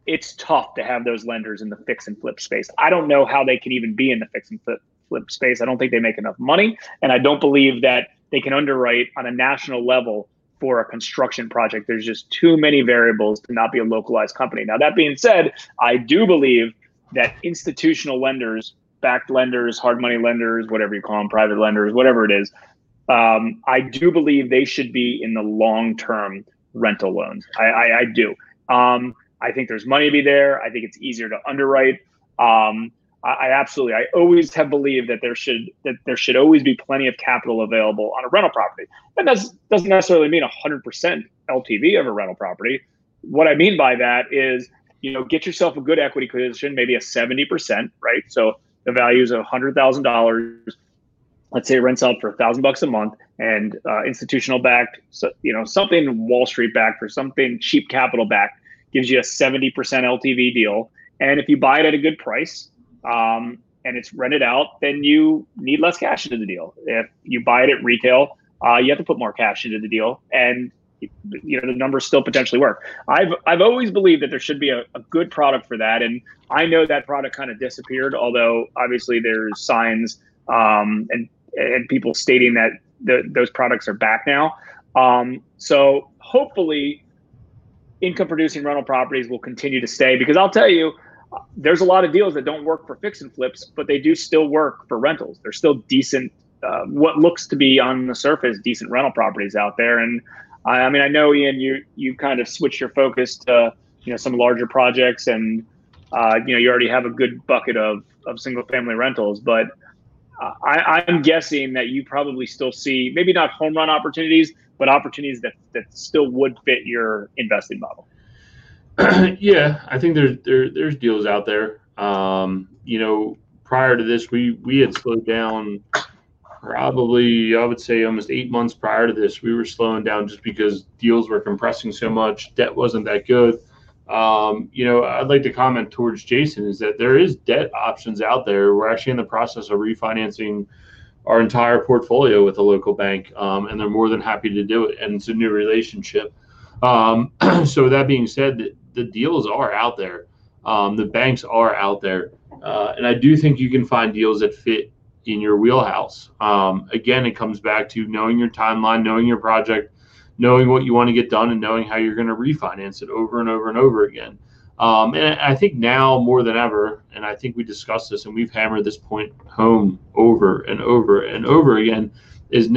it's 0.05 0.33
tough 0.33 0.73
to 0.75 0.83
have 0.83 1.03
those 1.05 1.25
lenders 1.25 1.61
in 1.61 1.69
the 1.69 1.77
fix 1.77 2.07
and 2.07 2.19
flip 2.19 2.39
space. 2.39 2.69
I 2.77 2.89
don't 2.89 3.07
know 3.07 3.25
how 3.25 3.43
they 3.43 3.57
can 3.57 3.71
even 3.71 3.93
be 3.93 4.11
in 4.11 4.19
the 4.19 4.25
fix 4.27 4.49
and 4.49 4.61
flip, 4.63 4.81
flip 5.07 5.29
space. 5.29 5.61
I 5.61 5.65
don't 5.65 5.77
think 5.77 5.91
they 5.91 5.99
make 5.99 6.17
enough 6.17 6.37
money. 6.39 6.77
And 7.01 7.11
I 7.11 7.19
don't 7.19 7.39
believe 7.39 7.81
that 7.83 8.09
they 8.31 8.41
can 8.41 8.53
underwrite 8.53 9.07
on 9.17 9.25
a 9.25 9.31
national 9.31 9.85
level 9.85 10.27
for 10.59 10.79
a 10.79 10.85
construction 10.85 11.47
project. 11.47 11.87
There's 11.87 12.05
just 12.05 12.29
too 12.31 12.57
many 12.57 12.81
variables 12.81 13.39
to 13.41 13.53
not 13.53 13.71
be 13.71 13.79
a 13.79 13.83
localized 13.83 14.35
company. 14.35 14.65
Now, 14.65 14.77
that 14.77 14.95
being 14.95 15.15
said, 15.15 15.53
I 15.79 15.97
do 15.97 16.25
believe 16.25 16.73
that 17.13 17.35
institutional 17.43 18.21
lenders 18.21 18.73
backed 19.01 19.29
lenders, 19.29 19.79
hard 19.79 20.01
money 20.01 20.17
lenders, 20.17 20.67
whatever 20.67 20.95
you 20.95 21.01
call 21.01 21.17
them, 21.17 21.29
private 21.29 21.57
lenders, 21.57 21.93
whatever 21.93 22.25
it 22.25 22.31
is, 22.31 22.51
um, 23.09 23.61
I 23.65 23.81
do 23.81 24.11
believe 24.11 24.49
they 24.49 24.65
should 24.65 24.93
be 24.93 25.19
in 25.21 25.33
the 25.33 25.41
long 25.41 25.97
term 25.97 26.45
rental 26.73 27.11
loans. 27.11 27.45
I, 27.57 27.65
I, 27.65 27.99
I 27.99 28.05
do. 28.05 28.35
Um, 28.69 29.15
I 29.41 29.51
think 29.51 29.67
there's 29.67 29.87
money 29.87 30.05
to 30.05 30.11
be 30.11 30.21
there. 30.21 30.61
I 30.61 30.69
think 30.69 30.85
it's 30.85 30.97
easier 30.99 31.29
to 31.29 31.39
underwrite. 31.47 31.99
Um, 32.37 32.91
I, 33.23 33.29
I, 33.29 33.59
absolutely, 33.59 33.95
I 33.95 34.05
always 34.13 34.53
have 34.53 34.69
believed 34.69 35.09
that 35.09 35.19
there 35.21 35.35
should 35.35 35.71
that 35.83 35.95
there 36.05 36.17
should 36.17 36.35
always 36.35 36.61
be 36.61 36.75
plenty 36.75 37.07
of 37.07 37.17
capital 37.17 37.61
available 37.61 38.13
on 38.17 38.25
a 38.25 38.27
rental 38.29 38.51
property. 38.51 38.87
That 39.15 39.25
does, 39.25 39.49
doesn't 39.71 39.89
necessarily 39.89 40.29
mean 40.29 40.43
100% 40.43 41.23
LTV 41.49 41.99
of 41.99 42.05
a 42.05 42.11
rental 42.11 42.35
property. 42.35 42.81
What 43.21 43.47
I 43.47 43.55
mean 43.55 43.75
by 43.75 43.95
that 43.95 44.31
is, 44.31 44.69
you 45.01 45.11
know, 45.11 45.23
get 45.23 45.45
yourself 45.45 45.75
a 45.77 45.81
good 45.81 45.99
equity 45.99 46.27
position, 46.27 46.75
maybe 46.75 46.95
a 46.95 46.99
70%, 46.99 47.91
right? 48.01 48.23
So 48.27 48.59
the 48.85 48.91
value 48.91 49.23
is 49.23 49.31
a 49.31 49.43
hundred 49.43 49.75
thousand 49.75 50.03
dollars. 50.03 50.77
Let's 51.51 51.67
say 51.67 51.75
it 51.75 51.79
rents 51.79 52.03
out 52.03 52.15
for 52.21 52.29
a 52.29 52.33
thousand 52.33 52.61
bucks 52.61 52.83
a 52.83 52.87
month, 52.87 53.15
and 53.39 53.77
uh, 53.87 54.03
institutional 54.03 54.59
backed, 54.59 54.99
so, 55.09 55.31
you 55.41 55.51
know, 55.51 55.65
something 55.65 56.27
Wall 56.27 56.45
Street 56.45 56.73
backed 56.73 57.01
or 57.01 57.09
something 57.09 57.57
cheap 57.59 57.89
capital 57.89 58.25
backed 58.25 58.59
gives 58.93 59.09
you 59.09 59.19
a 59.19 59.23
seventy 59.23 59.71
percent 59.71 60.05
LTV 60.05 60.53
deal. 60.53 60.91
And 61.19 61.39
if 61.39 61.49
you 61.49 61.57
buy 61.57 61.79
it 61.79 61.85
at 61.85 61.93
a 61.93 61.97
good 61.97 62.17
price, 62.17 62.69
um, 63.03 63.57
and 63.85 63.97
it's 63.97 64.13
rented 64.13 64.43
out, 64.43 64.79
then 64.81 65.03
you 65.03 65.47
need 65.57 65.79
less 65.79 65.97
cash 65.97 66.25
into 66.25 66.37
the 66.37 66.45
deal. 66.45 66.73
If 66.85 67.07
you 67.23 67.43
buy 67.43 67.63
it 67.63 67.69
at 67.69 67.83
retail, 67.83 68.37
uh, 68.65 68.77
you 68.77 68.89
have 68.89 68.97
to 68.99 69.03
put 69.03 69.17
more 69.17 69.33
cash 69.33 69.65
into 69.65 69.79
the 69.79 69.87
deal. 69.87 70.21
And 70.31 70.71
you 71.01 71.59
know 71.59 71.67
the 71.71 71.77
numbers 71.77 72.05
still 72.05 72.23
potentially 72.23 72.59
work. 72.59 72.83
I've 73.07 73.33
I've 73.45 73.61
always 73.61 73.91
believed 73.91 74.21
that 74.23 74.29
there 74.29 74.39
should 74.39 74.59
be 74.59 74.69
a, 74.69 74.83
a 74.95 74.99
good 75.09 75.31
product 75.31 75.67
for 75.67 75.77
that, 75.77 76.01
and 76.01 76.21
I 76.49 76.65
know 76.65 76.85
that 76.85 77.05
product 77.05 77.35
kind 77.35 77.51
of 77.51 77.59
disappeared. 77.59 78.15
Although 78.15 78.67
obviously 78.75 79.19
there's 79.19 79.61
signs 79.61 80.19
um, 80.47 81.07
and 81.11 81.29
and 81.55 81.87
people 81.89 82.13
stating 82.13 82.53
that 82.55 82.71
the, 83.01 83.23
those 83.33 83.49
products 83.49 83.87
are 83.87 83.93
back 83.93 84.23
now. 84.27 84.55
Um, 84.95 85.41
so 85.57 86.09
hopefully, 86.19 87.03
income 88.01 88.27
producing 88.27 88.63
rental 88.63 88.83
properties 88.83 89.29
will 89.29 89.39
continue 89.39 89.79
to 89.79 89.87
stay 89.87 90.17
because 90.17 90.37
I'll 90.37 90.51
tell 90.51 90.69
you. 90.69 90.93
There's 91.55 91.79
a 91.79 91.85
lot 91.85 92.03
of 92.03 92.11
deals 92.11 92.33
that 92.33 92.43
don't 92.43 92.65
work 92.65 92.87
for 92.87 92.95
fix 92.95 93.21
and 93.21 93.31
flips, 93.31 93.63
but 93.75 93.85
they 93.85 93.99
do 93.99 94.15
still 94.15 94.47
work 94.47 94.87
for 94.87 94.97
rentals. 94.97 95.37
They're 95.43 95.51
still 95.51 95.75
decent 95.75 96.31
uh, 96.61 96.83
what 96.85 97.17
looks 97.17 97.47
to 97.47 97.55
be 97.55 97.79
on 97.79 98.07
the 98.07 98.15
surface 98.15 98.57
decent 98.63 98.91
rental 98.91 99.11
properties 99.11 99.55
out 99.55 99.77
there. 99.77 99.99
And 99.99 100.21
I, 100.65 100.81
I 100.81 100.89
mean, 100.89 101.01
I 101.01 101.07
know 101.07 101.33
Ian, 101.33 101.59
you 101.59 101.83
you 101.95 102.15
kind 102.15 102.39
of 102.39 102.47
switched 102.47 102.79
your 102.79 102.89
focus 102.89 103.37
to 103.39 103.73
you 104.03 104.13
know 104.13 104.17
some 104.17 104.33
larger 104.33 104.67
projects, 104.67 105.27
and 105.27 105.65
uh, 106.11 106.39
you 106.45 106.53
know 106.53 106.59
you 106.59 106.69
already 106.69 106.89
have 106.89 107.05
a 107.05 107.09
good 107.09 107.45
bucket 107.47 107.77
of 107.77 108.03
of 108.27 108.39
single 108.39 108.63
family 108.63 108.95
rentals, 108.95 109.39
but. 109.39 109.67
I, 110.63 111.03
I'm 111.05 111.21
guessing 111.21 111.73
that 111.73 111.89
you 111.89 112.05
probably 112.05 112.45
still 112.45 112.71
see 112.71 113.11
maybe 113.13 113.33
not 113.33 113.49
home 113.49 113.75
run 113.75 113.89
opportunities, 113.89 114.53
but 114.77 114.87
opportunities 114.87 115.41
that, 115.41 115.51
that 115.73 115.83
still 115.89 116.31
would 116.31 116.57
fit 116.63 116.85
your 116.85 117.29
investing 117.37 117.79
model. 117.79 118.07
yeah, 119.39 119.81
I 119.87 119.99
think 119.99 120.15
there's 120.15 120.37
there, 120.43 120.69
there's 120.69 120.95
deals 120.95 121.25
out 121.25 121.45
there. 121.45 121.81
Um, 121.97 122.67
you 122.83 122.99
know, 122.99 123.37
prior 123.63 123.95
to 123.95 124.03
this, 124.03 124.31
we 124.31 124.51
we 124.63 124.79
had 124.79 124.93
slowed 124.95 125.25
down 125.25 125.83
probably 126.61 127.55
I 127.55 127.65
would 127.65 127.79
say 127.79 128.03
almost 128.03 128.29
eight 128.29 128.51
months 128.51 128.73
prior 128.73 129.07
to 129.07 129.13
this, 129.13 129.41
we 129.41 129.53
were 129.53 129.65
slowing 129.65 130.03
down 130.03 130.27
just 130.27 130.43
because 130.43 130.83
deals 130.97 131.29
were 131.29 131.39
compressing 131.39 131.91
so 131.91 132.09
much, 132.09 132.53
debt 132.55 132.75
wasn't 132.75 133.05
that 133.05 133.27
good. 133.27 133.59
Um, 134.09 134.69
you 134.73 134.85
know, 134.85 135.03
I'd 135.03 135.27
like 135.27 135.43
to 135.43 135.53
comment 135.53 135.91
towards 135.91 136.23
Jason 136.23 136.67
is 136.67 136.79
that 136.79 136.97
there 136.97 137.17
is 137.17 137.35
debt 137.35 137.71
options 137.75 138.21
out 138.21 138.45
there. 138.45 138.75
We're 138.75 138.91
actually 138.91 139.11
in 139.11 139.17
the 139.17 139.23
process 139.23 139.69
of 139.69 139.79
refinancing 139.79 140.65
our 141.27 141.41
entire 141.41 141.85
portfolio 141.85 142.43
with 142.43 142.57
a 142.57 142.61
local 142.61 142.93
bank, 142.93 143.31
um, 143.35 143.67
and 143.67 143.79
they're 143.79 143.89
more 143.89 144.09
than 144.09 144.19
happy 144.19 144.49
to 144.49 144.63
do 144.63 144.85
it. 144.85 144.97
And 144.99 145.15
it's 145.15 145.27
a 145.27 145.33
new 145.33 145.51
relationship. 145.51 146.33
Um, 146.81 147.31
so 147.65 147.87
that 147.87 148.07
being 148.07 148.25
said, 148.25 148.57
the, 148.57 148.75
the 148.93 149.03
deals 149.03 149.45
are 149.45 149.71
out 149.73 149.95
there. 149.95 150.25
Um, 150.65 150.95
the 150.95 151.05
banks 151.05 151.43
are 151.43 151.75
out 151.75 152.01
there, 152.01 152.31
uh, 152.63 152.93
and 152.97 153.05
I 153.05 153.13
do 153.13 153.37
think 153.37 153.59
you 153.59 153.69
can 153.69 153.85
find 153.85 154.13
deals 154.13 154.41
that 154.41 154.53
fit 154.55 154.91
in 155.25 155.41
your 155.41 155.57
wheelhouse. 155.57 156.29
Um, 156.39 156.89
again, 156.93 157.25
it 157.25 157.31
comes 157.31 157.59
back 157.59 157.89
to 157.89 158.07
knowing 158.07 158.39
your 158.39 158.49
timeline, 158.49 159.03
knowing 159.03 159.27
your 159.27 159.37
project, 159.37 159.93
knowing 160.37 160.69
what 160.69 160.83
you 160.83 160.93
want 160.93 161.07
to 161.07 161.13
get 161.13 161.29
done, 161.29 161.51
and 161.51 161.59
knowing 161.59 161.87
how 161.87 161.97
you're 161.97 162.15
going 162.15 162.27
to 162.27 162.35
refinance 162.35 163.01
it 163.01 163.09
over 163.09 163.39
and 163.39 163.49
over 163.49 163.69
and 163.69 163.77
over 163.77 164.05
again. 164.05 164.37
Um, 164.79 165.13
and 165.13 165.39
I 165.41 165.55
think 165.55 165.75
now 165.75 166.19
more 166.19 166.41
than 166.41 166.55
ever, 166.55 167.03
and 167.13 167.25
I 167.25 167.35
think 167.35 167.57
we 167.57 167.63
discussed 167.63 168.09
this 168.09 168.25
and 168.25 168.33
we've 168.33 168.51
hammered 168.51 168.85
this 168.85 168.97
point 168.97 169.33
home 169.45 169.99
over 170.15 170.61
and 170.61 170.81
over 170.81 171.25
and 171.25 171.45
over 171.45 171.77
again, 171.77 172.11
is 172.49 172.69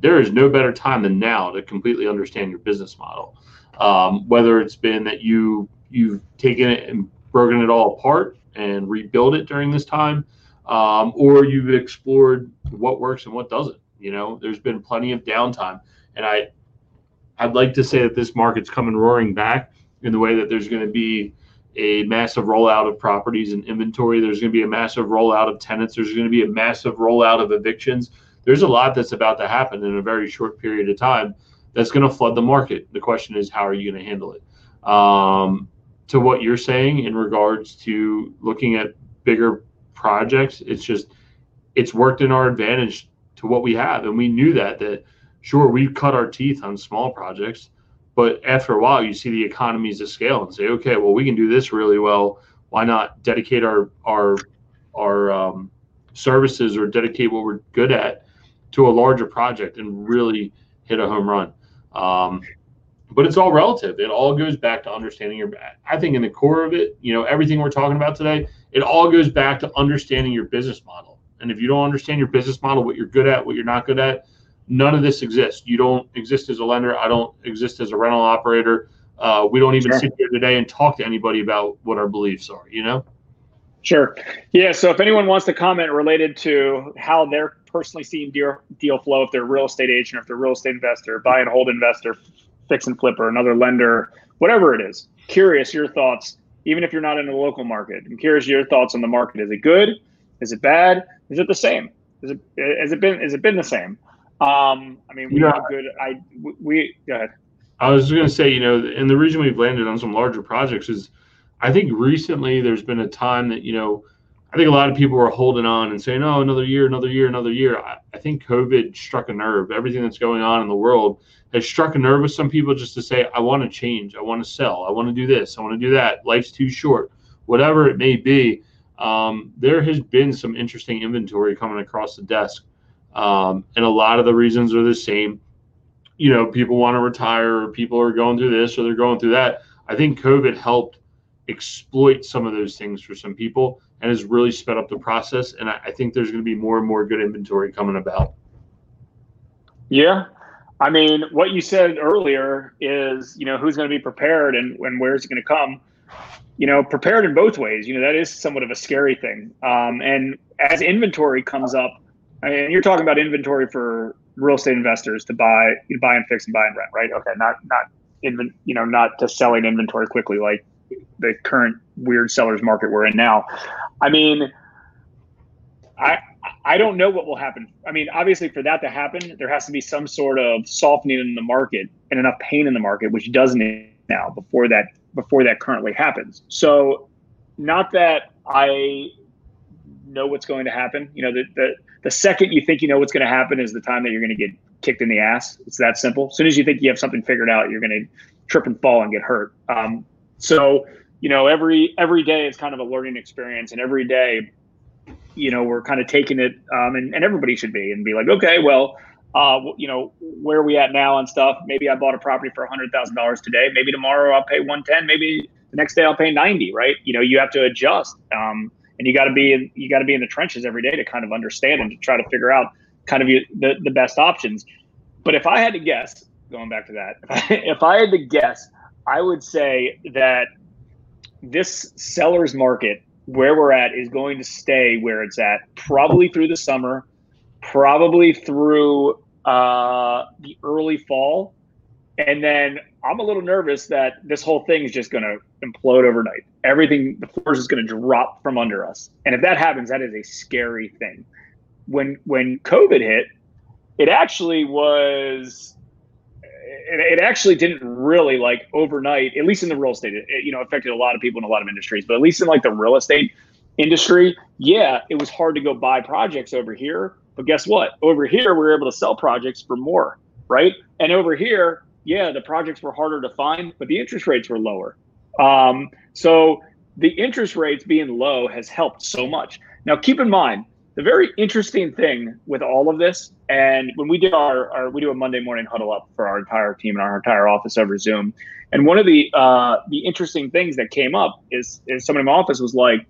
there 0.00 0.20
is 0.20 0.32
no 0.32 0.48
better 0.48 0.72
time 0.72 1.02
than 1.02 1.18
now 1.18 1.50
to 1.52 1.62
completely 1.62 2.08
understand 2.08 2.50
your 2.50 2.58
business 2.58 2.98
model. 2.98 3.36
Um, 3.78 4.26
whether 4.28 4.60
it's 4.60 4.74
been 4.74 5.04
that 5.04 5.22
you 5.22 5.68
you've 5.90 6.20
taken 6.36 6.68
it 6.68 6.88
and 6.88 7.08
broken 7.30 7.62
it 7.62 7.70
all 7.70 7.96
apart 7.96 8.36
and 8.56 8.90
rebuild 8.90 9.36
it 9.36 9.46
during 9.46 9.70
this 9.70 9.84
time, 9.84 10.24
um, 10.68 11.12
or 11.16 11.44
you've 11.44 11.74
explored 11.74 12.52
what 12.70 13.00
works 13.00 13.26
and 13.26 13.34
what 13.34 13.48
doesn't. 13.48 13.78
You 13.98 14.12
know, 14.12 14.38
there's 14.40 14.58
been 14.58 14.80
plenty 14.80 15.12
of 15.12 15.24
downtime, 15.24 15.80
and 16.14 16.24
I, 16.24 16.48
I'd 17.38 17.54
like 17.54 17.74
to 17.74 17.84
say 17.84 18.02
that 18.02 18.14
this 18.14 18.36
market's 18.36 18.70
coming 18.70 18.96
roaring 18.96 19.34
back 19.34 19.72
in 20.02 20.12
the 20.12 20.18
way 20.18 20.34
that 20.36 20.48
there's 20.48 20.68
going 20.68 20.82
to 20.82 20.92
be 20.92 21.34
a 21.76 22.04
massive 22.04 22.44
rollout 22.44 22.88
of 22.88 22.98
properties 22.98 23.52
and 23.52 23.64
inventory. 23.64 24.20
There's 24.20 24.40
going 24.40 24.52
to 24.52 24.56
be 24.56 24.62
a 24.62 24.68
massive 24.68 25.06
rollout 25.06 25.48
of 25.48 25.58
tenants. 25.58 25.94
There's 25.94 26.12
going 26.12 26.24
to 26.24 26.30
be 26.30 26.42
a 26.42 26.48
massive 26.48 26.96
rollout 26.96 27.42
of 27.42 27.52
evictions. 27.52 28.10
There's 28.44 28.62
a 28.62 28.68
lot 28.68 28.94
that's 28.94 29.12
about 29.12 29.38
to 29.38 29.48
happen 29.48 29.84
in 29.84 29.96
a 29.96 30.02
very 30.02 30.30
short 30.30 30.58
period 30.58 30.88
of 30.88 30.96
time 30.96 31.34
that's 31.74 31.90
going 31.90 32.08
to 32.08 32.14
flood 32.14 32.34
the 32.34 32.42
market. 32.42 32.88
The 32.92 33.00
question 33.00 33.36
is, 33.36 33.50
how 33.50 33.66
are 33.66 33.74
you 33.74 33.90
going 33.90 34.02
to 34.02 34.08
handle 34.08 34.32
it? 34.32 34.42
Um, 34.88 35.68
to 36.08 36.18
what 36.18 36.42
you're 36.42 36.56
saying 36.56 37.04
in 37.04 37.14
regards 37.14 37.74
to 37.76 38.34
looking 38.40 38.76
at 38.76 38.94
bigger 39.24 39.64
projects. 39.98 40.62
It's 40.66 40.84
just 40.84 41.08
it's 41.74 41.92
worked 41.92 42.20
in 42.20 42.30
our 42.30 42.48
advantage 42.48 43.08
to 43.36 43.46
what 43.46 43.62
we 43.62 43.74
have, 43.74 44.04
and 44.04 44.16
we 44.16 44.28
knew 44.28 44.52
that 44.54 44.78
that 44.78 45.04
sure 45.40 45.68
we 45.68 45.88
cut 45.88 46.14
our 46.14 46.26
teeth 46.26 46.62
on 46.62 46.76
small 46.76 47.12
projects, 47.12 47.70
but 48.14 48.40
after 48.44 48.74
a 48.74 48.80
while 48.80 49.02
you 49.02 49.12
see 49.12 49.30
the 49.30 49.44
economies 49.44 50.00
of 50.00 50.08
scale 50.08 50.44
and 50.44 50.54
say, 50.54 50.68
okay, 50.68 50.96
well 50.96 51.12
we 51.12 51.24
can 51.24 51.34
do 51.34 51.48
this 51.48 51.72
really 51.72 51.98
well. 51.98 52.40
Why 52.70 52.84
not 52.84 53.22
dedicate 53.22 53.64
our 53.64 53.90
our 54.04 54.36
our 54.94 55.32
um, 55.32 55.70
services 56.14 56.76
or 56.76 56.86
dedicate 56.86 57.32
what 57.32 57.44
we're 57.44 57.60
good 57.72 57.92
at 57.92 58.24
to 58.72 58.88
a 58.88 58.90
larger 58.90 59.26
project 59.26 59.78
and 59.78 60.08
really 60.08 60.52
hit 60.84 61.00
a 61.00 61.06
home 61.06 61.28
run. 61.28 61.52
Um, 61.92 62.40
but 63.10 63.24
it's 63.24 63.36
all 63.36 63.52
relative. 63.52 63.98
It 63.98 64.10
all 64.10 64.36
goes 64.36 64.56
back 64.56 64.82
to 64.84 64.92
understanding 64.92 65.38
your. 65.38 65.50
I 65.88 65.98
think 65.98 66.14
in 66.14 66.22
the 66.22 66.30
core 66.30 66.64
of 66.64 66.74
it, 66.74 66.98
you 67.00 67.12
know, 67.14 67.24
everything 67.24 67.58
we're 67.58 67.70
talking 67.70 67.96
about 67.96 68.14
today, 68.16 68.46
it 68.72 68.82
all 68.82 69.10
goes 69.10 69.28
back 69.28 69.58
to 69.60 69.72
understanding 69.76 70.32
your 70.32 70.44
business 70.44 70.84
model. 70.84 71.18
And 71.40 71.50
if 71.50 71.60
you 71.60 71.68
don't 71.68 71.84
understand 71.84 72.18
your 72.18 72.28
business 72.28 72.60
model, 72.62 72.84
what 72.84 72.96
you're 72.96 73.06
good 73.06 73.26
at, 73.26 73.44
what 73.44 73.54
you're 73.54 73.64
not 73.64 73.86
good 73.86 73.98
at, 73.98 74.26
none 74.66 74.94
of 74.94 75.02
this 75.02 75.22
exists. 75.22 75.62
You 75.64 75.76
don't 75.76 76.08
exist 76.14 76.48
as 76.48 76.58
a 76.58 76.64
lender. 76.64 76.98
I 76.98 77.08
don't 77.08 77.34
exist 77.44 77.80
as 77.80 77.92
a 77.92 77.96
rental 77.96 78.20
operator. 78.20 78.90
Uh, 79.18 79.48
we 79.50 79.60
don't 79.60 79.74
even 79.74 79.90
sure. 79.92 80.00
sit 80.00 80.14
here 80.18 80.28
today 80.28 80.58
and 80.58 80.68
talk 80.68 80.96
to 80.98 81.04
anybody 81.04 81.40
about 81.40 81.78
what 81.82 81.98
our 81.98 82.08
beliefs 82.08 82.50
are. 82.50 82.64
You 82.70 82.82
know. 82.82 83.04
Sure. 83.82 84.16
Yeah. 84.52 84.72
So 84.72 84.90
if 84.90 85.00
anyone 85.00 85.26
wants 85.26 85.46
to 85.46 85.54
comment 85.54 85.90
related 85.92 86.36
to 86.38 86.92
how 86.98 87.24
they're 87.26 87.56
personally 87.66 88.04
seeing 88.04 88.30
deal, 88.30 88.58
deal 88.78 88.98
flow, 88.98 89.22
if 89.22 89.30
they're 89.30 89.42
a 89.42 89.46
real 89.46 89.66
estate 89.66 89.90
agent, 89.90 90.20
if 90.20 90.26
they're 90.26 90.36
a 90.36 90.38
real 90.38 90.52
estate 90.52 90.74
investor, 90.74 91.20
buy 91.20 91.40
and 91.40 91.48
hold 91.48 91.68
investor, 91.68 92.16
fix 92.68 92.86
and 92.86 92.98
flip, 92.98 93.18
or 93.18 93.28
another 93.28 93.56
lender, 93.56 94.12
whatever 94.38 94.74
it 94.74 94.80
is, 94.80 95.08
curious 95.26 95.72
your 95.72 95.88
thoughts 95.88 96.38
even 96.68 96.84
if 96.84 96.92
you're 96.92 97.02
not 97.02 97.18
in 97.18 97.24
the 97.24 97.32
local 97.32 97.64
market. 97.64 98.04
I'm 98.04 98.18
curious 98.18 98.46
your 98.46 98.66
thoughts 98.66 98.94
on 98.94 99.00
the 99.00 99.08
market. 99.08 99.40
Is 99.40 99.50
it 99.50 99.62
good? 99.62 99.88
Is 100.42 100.52
it 100.52 100.60
bad? 100.60 101.04
Is 101.30 101.38
it 101.38 101.48
the 101.48 101.54
same? 101.54 101.88
Is 102.20 102.32
it 102.32 102.40
has 102.78 102.92
it 102.92 103.00
been 103.00 103.20
has 103.20 103.32
it 103.32 103.40
been 103.40 103.56
the 103.56 103.64
same? 103.64 103.98
Um, 104.40 104.98
I 105.10 105.14
mean, 105.14 105.32
we 105.32 105.40
yeah. 105.40 105.54
have 105.54 105.64
good. 105.70 105.86
I 105.98 106.20
we 106.60 106.94
go 107.06 107.14
ahead. 107.14 107.30
I 107.80 107.90
was 107.90 108.04
just 108.04 108.14
going 108.14 108.26
to 108.26 108.32
say, 108.32 108.50
you 108.50 108.60
know, 108.60 108.84
and 108.84 109.08
the 109.08 109.16
reason 109.16 109.40
we've 109.40 109.58
landed 109.58 109.86
on 109.86 109.98
some 109.98 110.12
larger 110.12 110.42
projects 110.42 110.88
is, 110.88 111.10
I 111.60 111.72
think 111.72 111.90
recently 111.94 112.60
there's 112.60 112.82
been 112.82 113.00
a 113.00 113.08
time 113.08 113.48
that 113.48 113.62
you 113.62 113.72
know, 113.72 114.04
I 114.52 114.56
think 114.56 114.68
a 114.68 114.72
lot 114.72 114.88
of 114.88 114.96
people 114.96 115.18
were 115.18 115.28
holding 115.28 115.66
on 115.66 115.90
and 115.90 116.00
saying, 116.00 116.22
"Oh, 116.22 116.40
another 116.40 116.64
year, 116.64 116.86
another 116.86 117.08
year, 117.08 117.26
another 117.26 117.52
year." 117.52 117.78
I, 117.78 117.98
I 118.14 118.18
think 118.18 118.44
COVID 118.44 118.96
struck 118.96 119.28
a 119.28 119.34
nerve. 119.34 119.70
Everything 119.70 120.02
that's 120.02 120.18
going 120.18 120.40
on 120.40 120.62
in 120.62 120.68
the 120.68 120.74
world 120.74 121.20
has 121.52 121.66
struck 121.66 121.94
a 121.94 121.98
nerve 121.98 122.22
with 122.22 122.32
some 122.32 122.50
people 122.50 122.74
just 122.74 122.94
to 122.94 123.02
say, 123.02 123.28
I 123.34 123.40
want 123.40 123.62
to 123.62 123.68
change, 123.68 124.14
I 124.16 124.22
want 124.22 124.44
to 124.44 124.50
sell, 124.50 124.84
I 124.86 124.90
want 124.90 125.08
to 125.08 125.14
do 125.14 125.26
this, 125.26 125.56
I 125.56 125.62
want 125.62 125.80
to 125.80 125.86
do 125.86 125.92
that. 125.94 126.26
Life's 126.26 126.50
too 126.50 126.68
short, 126.68 127.10
whatever 127.46 127.88
it 127.88 127.96
may 127.96 128.16
be. 128.16 128.62
Um, 128.98 129.52
there 129.56 129.80
has 129.82 130.00
been 130.00 130.32
some 130.32 130.56
interesting 130.56 131.02
inventory 131.02 131.54
coming 131.56 131.78
across 131.78 132.16
the 132.16 132.22
desk. 132.22 132.64
Um, 133.14 133.64
and 133.76 133.84
a 133.84 133.88
lot 133.88 134.18
of 134.18 134.26
the 134.26 134.34
reasons 134.34 134.74
are 134.74 134.82
the 134.82 134.94
same. 134.94 135.40
You 136.18 136.32
know, 136.32 136.46
people 136.46 136.76
want 136.76 136.96
to 136.96 137.00
retire, 137.00 137.62
or 137.62 137.68
people 137.68 137.98
are 137.98 138.12
going 138.12 138.36
through 138.36 138.50
this, 138.50 138.76
or 138.76 138.82
they're 138.82 138.94
going 138.94 139.18
through 139.18 139.30
that. 139.30 139.62
I 139.86 139.94
think 139.94 140.20
COVID 140.20 140.56
helped 140.56 140.98
exploit 141.48 142.24
some 142.24 142.46
of 142.46 142.52
those 142.52 142.76
things 142.76 143.00
for 143.00 143.14
some 143.14 143.34
people 143.34 143.80
and 144.00 144.10
has 144.10 144.24
really 144.24 144.50
sped 144.50 144.76
up 144.76 144.88
the 144.88 144.98
process. 144.98 145.54
And 145.54 145.68
I, 145.68 145.80
I 145.86 145.90
think 145.90 146.14
there's 146.14 146.30
going 146.30 146.42
to 146.42 146.44
be 146.44 146.54
more 146.54 146.78
and 146.78 146.86
more 146.86 147.04
good 147.04 147.20
inventory 147.20 147.72
coming 147.72 147.96
about. 147.96 148.34
Yeah, 149.88 150.26
I 150.80 150.90
mean, 150.90 151.24
what 151.32 151.50
you 151.50 151.60
said 151.60 151.98
earlier 151.98 152.74
is, 152.80 153.36
you 153.38 153.46
know, 153.46 153.58
who's 153.58 153.76
going 153.76 153.88
to 153.88 153.94
be 153.94 154.00
prepared 154.00 154.54
and, 154.54 154.78
and 154.78 155.00
where's 155.00 155.24
it 155.24 155.28
going 155.28 155.42
to 155.42 155.46
come? 155.46 155.80
You 156.56 156.66
know, 156.66 156.84
prepared 156.84 157.24
in 157.24 157.34
both 157.34 157.58
ways. 157.58 157.88
You 157.88 157.94
know, 157.94 158.00
that 158.00 158.14
is 158.14 158.32
somewhat 158.32 158.62
of 158.62 158.70
a 158.70 158.74
scary 158.74 159.14
thing. 159.14 159.52
Um, 159.62 160.00
and 160.00 160.38
as 160.58 160.80
inventory 160.80 161.42
comes 161.42 161.74
up, 161.74 161.90
I 162.42 162.50
mean, 162.50 162.70
you're 162.70 162.82
talking 162.82 163.02
about 163.02 163.18
inventory 163.18 163.66
for 163.66 164.14
real 164.36 164.54
estate 164.54 164.74
investors 164.74 165.24
to 165.24 165.32
buy, 165.32 165.74
buy 166.00 166.16
and 166.16 166.24
fix 166.28 166.46
and 166.46 166.52
buy 166.52 166.66
and 166.66 166.76
rent, 166.76 166.90
right? 166.94 167.10
Okay, 167.10 167.30
not 167.36 167.56
not 167.64 167.86
inven, 168.24 168.52
you 168.64 168.74
know, 168.74 168.84
not 168.84 169.18
to 169.18 169.28
selling 169.28 169.64
inventory 169.64 170.06
quickly 170.06 170.38
like 170.38 170.64
the 171.18 171.34
current 171.42 171.76
weird 171.98 172.30
sellers 172.30 172.62
market 172.62 172.90
we're 172.90 173.06
in 173.06 173.16
now. 173.16 173.44
I 174.00 174.08
mean, 174.08 174.52
I 175.98 176.18
I 176.64 176.76
don't 176.76 176.96
know 176.96 177.10
what 177.10 177.26
will 177.26 177.36
happen. 177.36 177.72
I 177.86 177.92
mean, 177.92 178.08
obviously, 178.10 178.48
for 178.48 178.62
that 178.62 178.80
to 178.82 178.90
happen, 178.90 179.36
there 179.38 179.48
has 179.48 179.66
to 179.66 179.72
be 179.72 179.80
some 179.80 180.06
sort 180.06 180.38
of 180.38 180.68
softening 180.68 181.18
in 181.18 181.34
the 181.34 181.42
market 181.42 181.88
and 182.10 182.20
enough 182.20 182.38
pain 182.40 182.66
in 182.66 182.74
the 182.74 182.80
market, 182.80 183.10
which 183.10 183.30
doesn't 183.32 183.88
now 184.08 184.30
before 184.30 184.68
that 184.68 184.86
before 185.14 185.44
that 185.44 185.60
currently 185.60 185.92
happens. 185.92 186.42
So, 186.48 187.08
not 187.56 187.90
that 187.92 188.32
I 188.46 189.10
know 190.06 190.26
what's 190.26 190.46
going 190.46 190.64
to 190.64 190.70
happen. 190.70 191.10
You 191.14 191.22
know, 191.22 191.32
the 191.32 191.44
the, 191.54 191.74
the 192.02 192.10
second 192.10 192.52
you 192.52 192.60
think 192.64 192.82
you 192.82 192.88
know 192.88 192.98
what's 192.98 193.12
going 193.12 193.24
to 193.24 193.32
happen 193.32 193.60
is 193.60 193.72
the 193.72 193.80
time 193.80 194.02
that 194.04 194.10
you're 194.10 194.20
going 194.20 194.36
to 194.36 194.46
get 194.46 194.50
kicked 194.82 195.02
in 195.02 195.08
the 195.08 195.18
ass. 195.18 195.58
It's 195.66 195.78
that 195.78 195.98
simple. 195.98 196.28
As 196.28 196.36
soon 196.36 196.46
as 196.46 196.56
you 196.56 196.64
think 196.64 196.80
you 196.82 196.88
have 196.88 196.98
something 196.98 197.22
figured 197.22 197.50
out, 197.50 197.70
you're 197.70 197.80
going 197.80 197.90
to 197.90 198.06
trip 198.46 198.66
and 198.66 198.80
fall 198.80 199.02
and 199.02 199.12
get 199.12 199.22
hurt. 199.22 199.52
Um, 199.68 200.04
so 200.38 200.86
you 201.20 201.28
know, 201.28 201.46
every 201.46 201.94
every 201.98 202.22
day 202.22 202.46
is 202.46 202.56
kind 202.56 202.74
of 202.74 202.80
a 202.80 202.84
learning 202.84 203.16
experience, 203.16 203.72
and 203.72 203.80
every 203.80 204.04
day, 204.04 204.50
you 205.34 205.50
know, 205.50 205.64
we're 205.64 205.82
kind 205.82 206.00
of 206.00 206.06
taking 206.06 206.38
it, 206.38 206.52
um, 206.72 206.96
and, 206.96 207.14
and 207.14 207.24
everybody 207.24 207.56
should 207.56 207.72
be, 207.72 207.92
and 207.92 208.04
be 208.04 208.14
like, 208.14 208.28
okay, 208.28 208.58
well, 208.58 208.96
uh, 209.34 209.60
you 209.76 209.88
know, 209.88 210.12
where 210.20 210.58
are 210.58 210.62
we 210.62 210.76
at 210.76 210.92
now 210.92 211.18
and 211.18 211.28
stuff? 211.28 211.58
Maybe 211.66 211.88
I 211.88 211.96
bought 211.96 212.14
a 212.14 212.18
property 212.18 212.50
for 212.54 212.64
a 212.64 212.68
hundred 212.68 212.90
thousand 212.92 213.14
dollars 213.14 213.40
today. 213.40 213.68
Maybe 213.72 213.92
tomorrow 213.92 214.34
I'll 214.34 214.44
pay 214.44 214.60
one 214.60 214.82
ten. 214.84 215.06
Maybe 215.06 215.48
the 215.70 215.76
next 215.76 215.94
day 215.94 216.04
I'll 216.04 216.16
pay 216.16 216.30
ninety. 216.30 216.72
Right? 216.72 216.96
You 217.04 217.12
know, 217.12 217.20
you 217.20 217.38
have 217.38 217.50
to 217.50 217.64
adjust, 217.64 218.16
um, 218.32 218.70
and 218.98 219.06
you 219.06 219.14
got 219.14 219.24
to 219.24 219.32
be 219.32 219.52
in, 219.52 219.70
you 219.74 219.88
got 219.88 219.98
to 219.98 220.04
be 220.04 220.14
in 220.14 220.20
the 220.20 220.26
trenches 220.26 220.64
every 220.64 220.82
day 220.82 220.92
to 220.92 221.04
kind 221.04 221.24
of 221.24 221.32
understand 221.32 221.80
and 221.80 221.90
to 221.90 221.96
try 221.98 222.16
to 222.16 222.28
figure 222.30 222.52
out 222.52 222.72
kind 223.06 223.22
of 223.22 223.28
the 223.28 223.74
the 223.82 223.90
best 223.90 224.18
options. 224.18 224.64
But 225.24 225.34
if 225.34 225.46
I 225.46 225.58
had 225.58 225.72
to 225.72 225.80
guess, 225.80 226.24
going 226.50 226.68
back 226.68 226.86
to 226.86 226.92
that, 226.92 227.16
if 227.50 227.82
I 227.82 228.00
had 228.00 228.10
to 228.12 228.18
guess, 228.18 228.68
I 229.06 229.20
would 229.20 229.42
say 229.42 230.00
that 230.14 230.48
this 231.42 231.92
seller's 231.96 232.54
market 232.54 233.02
where 233.26 233.56
we're 233.56 233.72
at 233.72 233.94
is 233.94 234.08
going 234.08 234.38
to 234.38 234.44
stay 234.44 234.98
where 234.98 235.22
it's 235.22 235.38
at 235.38 235.60
probably 235.74 236.28
through 236.28 236.48
the 236.48 236.56
summer, 236.56 237.06
probably 237.60 238.32
through 238.32 239.22
uh, 239.44 240.24
the 240.40 240.56
early 240.62 240.96
fall. 240.96 241.54
And 242.16 242.42
then 242.42 242.80
I'm 243.04 243.20
a 243.20 243.22
little 243.22 243.42
nervous 243.42 243.86
that 243.88 244.14
this 244.24 244.42
whole 244.42 244.64
thing 244.64 244.82
is 244.82 244.92
just 244.92 245.10
going 245.10 245.24
to 245.24 245.38
implode 245.66 246.04
overnight. 246.04 246.44
Everything, 246.64 247.16
the 247.20 247.26
floors 247.26 247.58
is 247.58 247.68
going 247.68 247.86
to 247.86 248.00
drop 248.00 248.42
from 248.42 248.58
under 248.58 248.84
us. 248.84 249.10
And 249.24 249.34
if 249.34 249.42
that 249.42 249.58
happens, 249.58 249.90
that 249.90 250.02
is 250.02 250.14
a 250.14 250.22
scary 250.22 250.88
thing. 250.98 251.24
When 251.86 252.18
when 252.24 252.58
COVID 252.60 253.00
hit, 253.00 253.26
it 253.98 254.08
actually 254.08 254.64
was 254.64 255.74
it, 256.68 257.18
it, 257.18 257.20
actually 257.20 257.54
didn't 257.54 257.82
really 257.82 258.38
like 258.38 258.68
overnight, 258.72 259.36
at 259.36 259.44
least 259.44 259.62
in 259.62 259.68
the 259.68 259.76
real 259.76 259.92
estate, 259.92 260.14
it, 260.14 260.44
you 260.44 260.52
know, 260.52 260.60
affected 260.60 260.90
a 260.90 260.96
lot 260.96 261.14
of 261.14 261.20
people 261.20 261.38
in 261.38 261.44
a 261.44 261.48
lot 261.48 261.62
of 261.62 261.68
industries, 261.68 262.04
but 262.04 262.14
at 262.14 262.20
least 262.20 262.40
in 262.40 262.46
like 262.46 262.62
the 262.62 262.70
real 262.70 262.96
estate 262.96 263.32
industry, 263.78 264.36
yeah, 264.58 265.00
it 265.08 265.18
was 265.18 265.30
hard 265.30 265.54
to 265.54 265.60
go 265.60 265.74
buy 265.74 266.00
projects 266.00 266.52
over 266.52 266.74
here. 266.74 267.14
But 267.36 267.46
guess 267.46 267.66
what? 267.66 267.92
Over 268.02 268.26
here, 268.26 268.54
we 268.54 268.58
were 268.58 268.74
able 268.74 268.90
to 268.90 268.96
sell 268.96 269.14
projects 269.14 269.62
for 269.62 269.76
more, 269.76 270.18
right? 270.48 270.72
And 270.98 271.12
over 271.12 271.36
here, 271.36 271.84
yeah, 272.04 272.32
the 272.32 272.40
projects 272.40 272.82
were 272.82 272.92
harder 272.92 273.20
to 273.20 273.30
find, 273.30 273.72
but 273.78 273.88
the 273.88 273.98
interest 273.98 274.26
rates 274.26 274.48
were 274.48 274.58
lower. 274.58 274.96
Um, 275.38 275.90
so 276.14 276.60
the 276.96 277.08
interest 277.08 277.54
rates 277.54 277.84
being 277.84 278.18
low 278.18 278.48
has 278.48 278.68
helped 278.68 279.02
so 279.02 279.26
much. 279.26 279.60
Now, 279.84 279.96
keep 279.96 280.18
in 280.18 280.28
mind, 280.28 280.64
the 280.98 281.04
very 281.04 281.30
interesting 281.38 281.92
thing 281.92 282.34
with 282.46 282.60
all 282.60 282.90
of 282.90 282.98
this, 282.98 283.30
and 283.48 283.92
when 283.94 284.08
we 284.08 284.18
did 284.18 284.34
our, 284.34 284.68
our 284.72 284.90
we 284.90 285.00
do 285.00 285.12
a 285.12 285.14
Monday 285.14 285.38
morning 285.38 285.64
huddle 285.64 285.92
up 285.92 286.08
for 286.16 286.26
our 286.26 286.40
entire 286.40 286.74
team 286.74 286.96
and 286.96 287.02
our 287.02 287.18
entire 287.18 287.46
office 287.46 287.78
over 287.78 287.96
Zoom, 287.98 288.34
and 288.72 288.84
one 288.84 288.98
of 288.98 289.06
the 289.06 289.30
uh, 289.32 289.76
the 289.90 289.98
interesting 289.98 290.50
things 290.50 290.74
that 290.74 290.90
came 290.90 291.14
up 291.14 291.40
is 291.52 291.80
is 291.86 292.04
someone 292.04 292.22
in 292.22 292.26
my 292.26 292.32
office 292.32 292.58
was 292.58 292.74
like, 292.74 293.06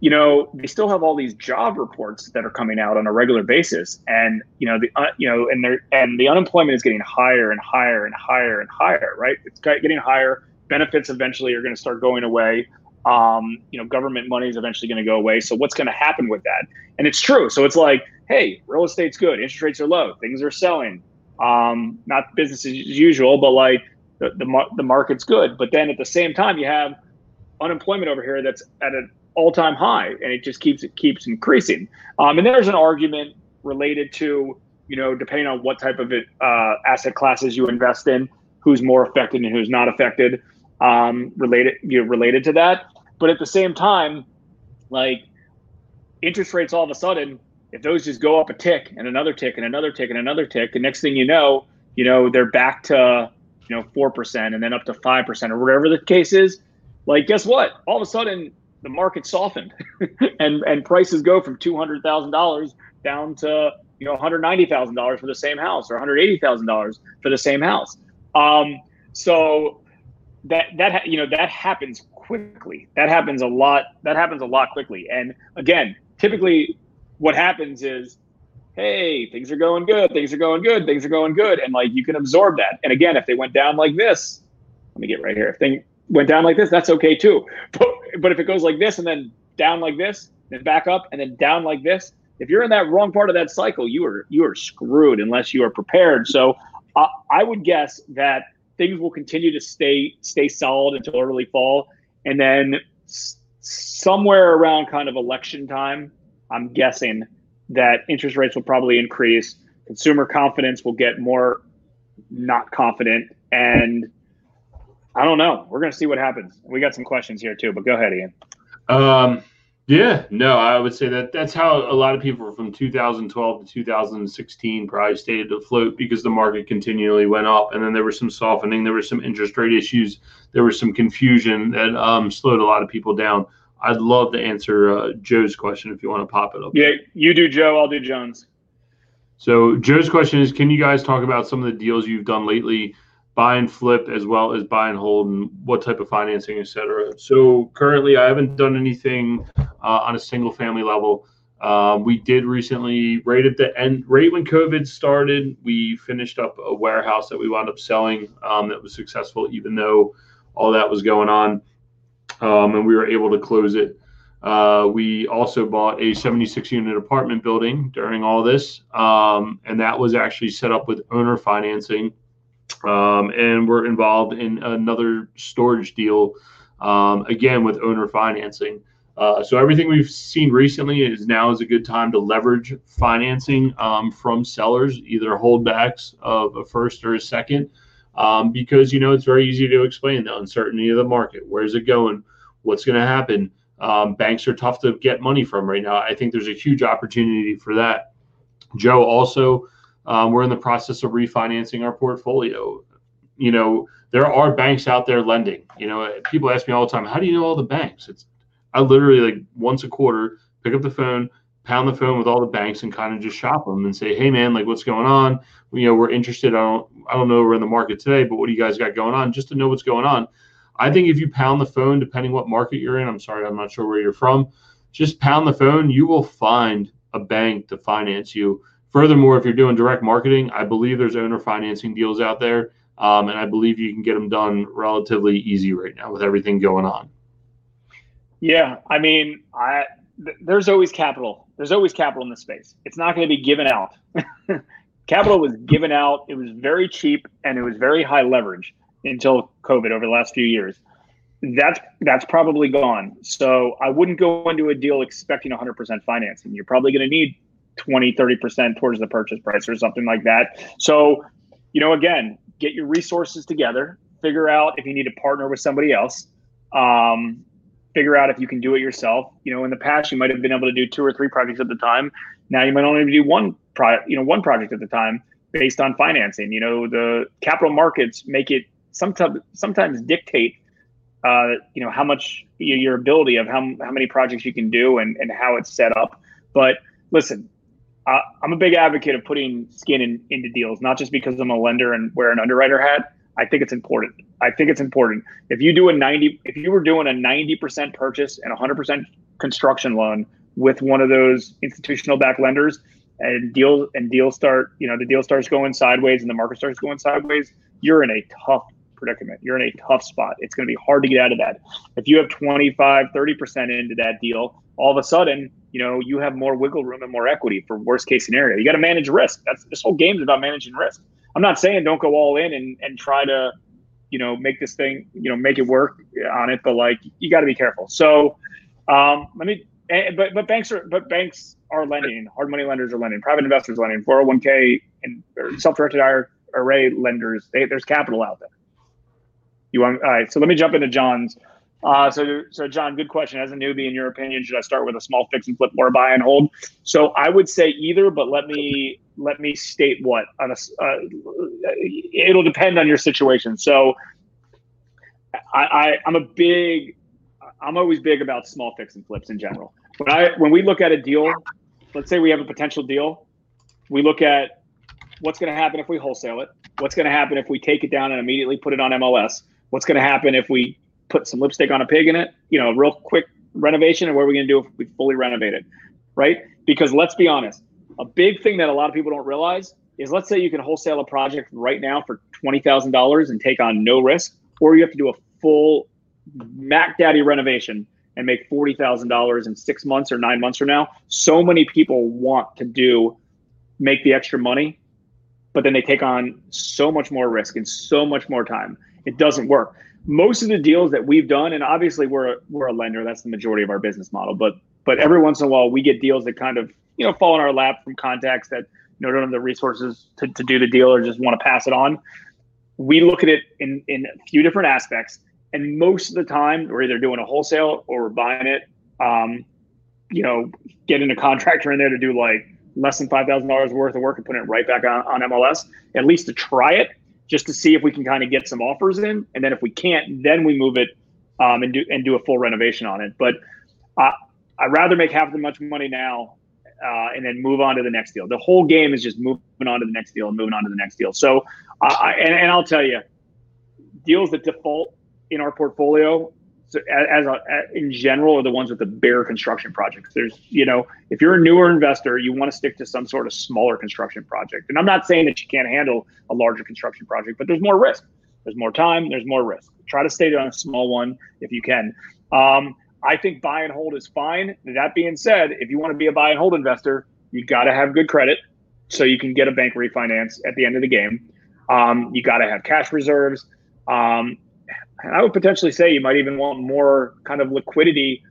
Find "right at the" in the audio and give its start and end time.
153.24-153.74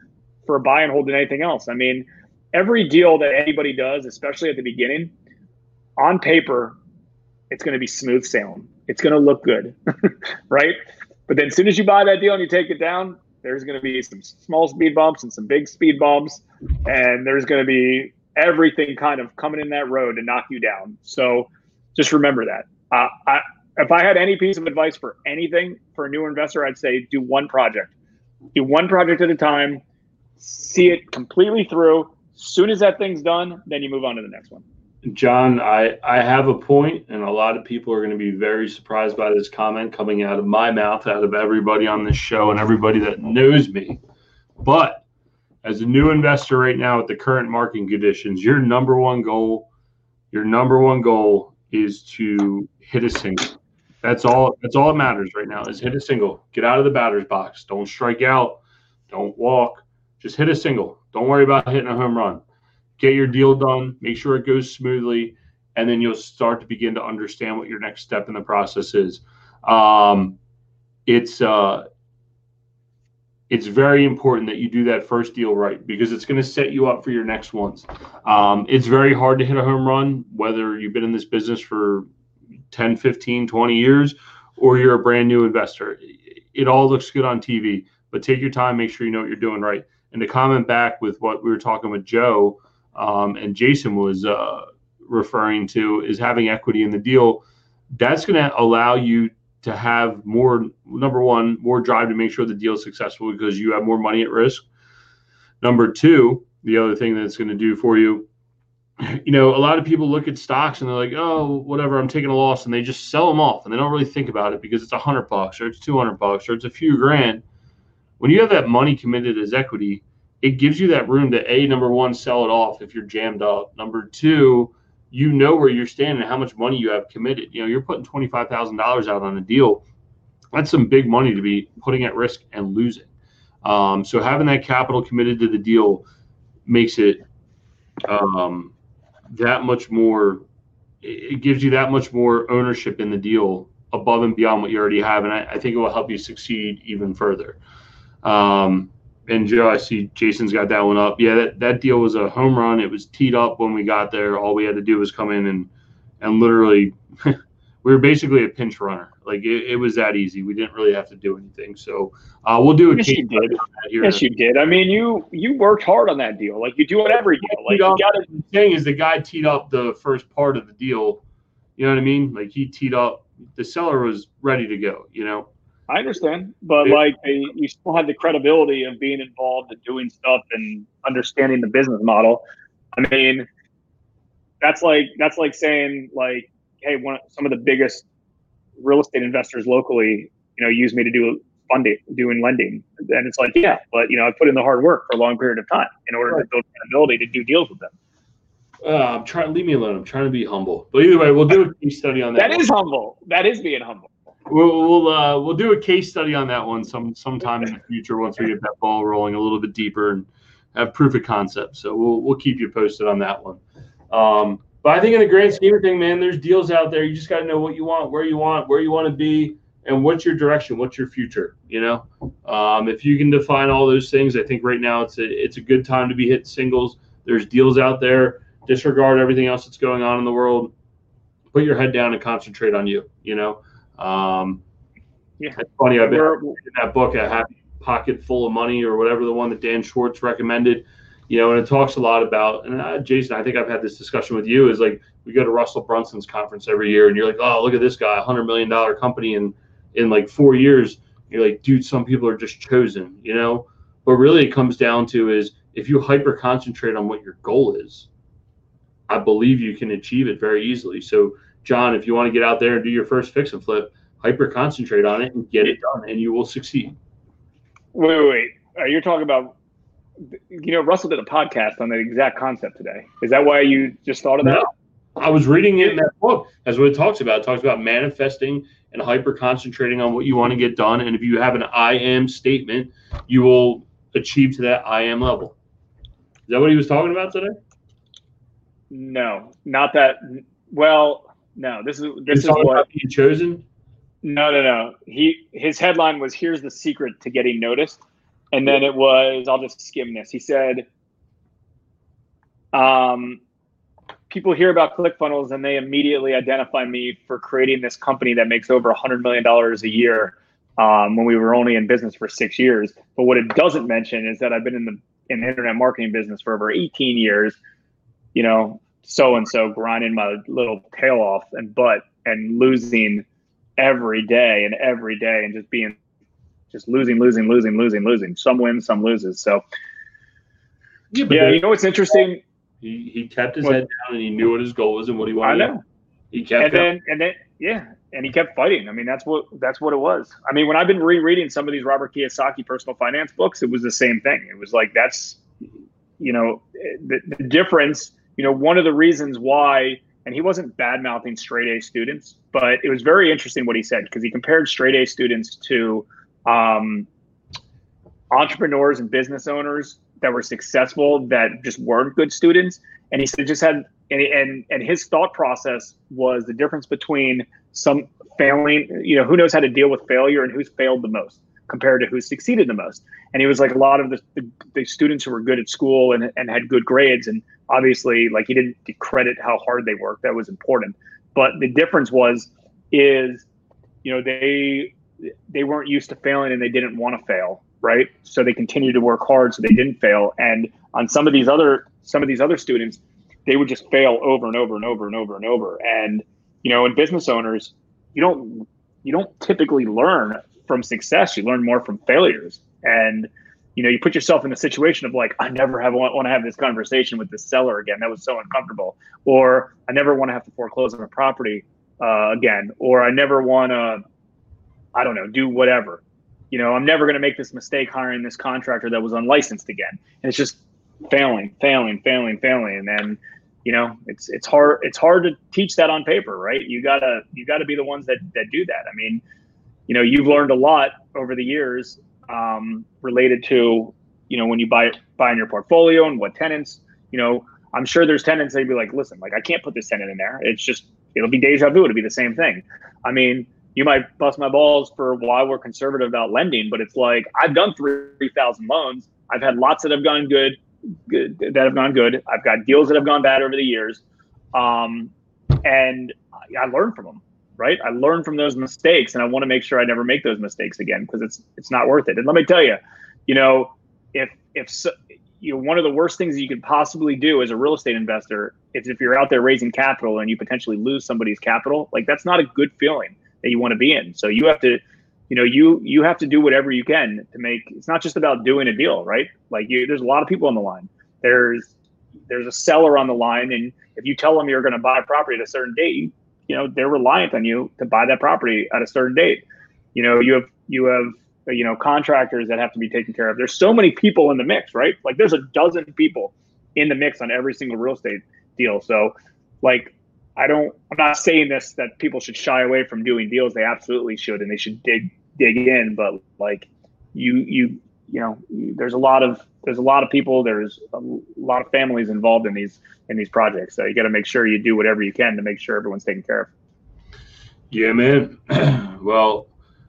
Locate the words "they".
112.74-112.82, 113.74-113.78, 305.64-305.78, 379.86-379.94, 384.22-384.96, 385.50-385.64, 386.62-386.70, 388.44-388.54, 389.62-389.70, 393.46-393.56, 503.54-503.64, 504.50-504.56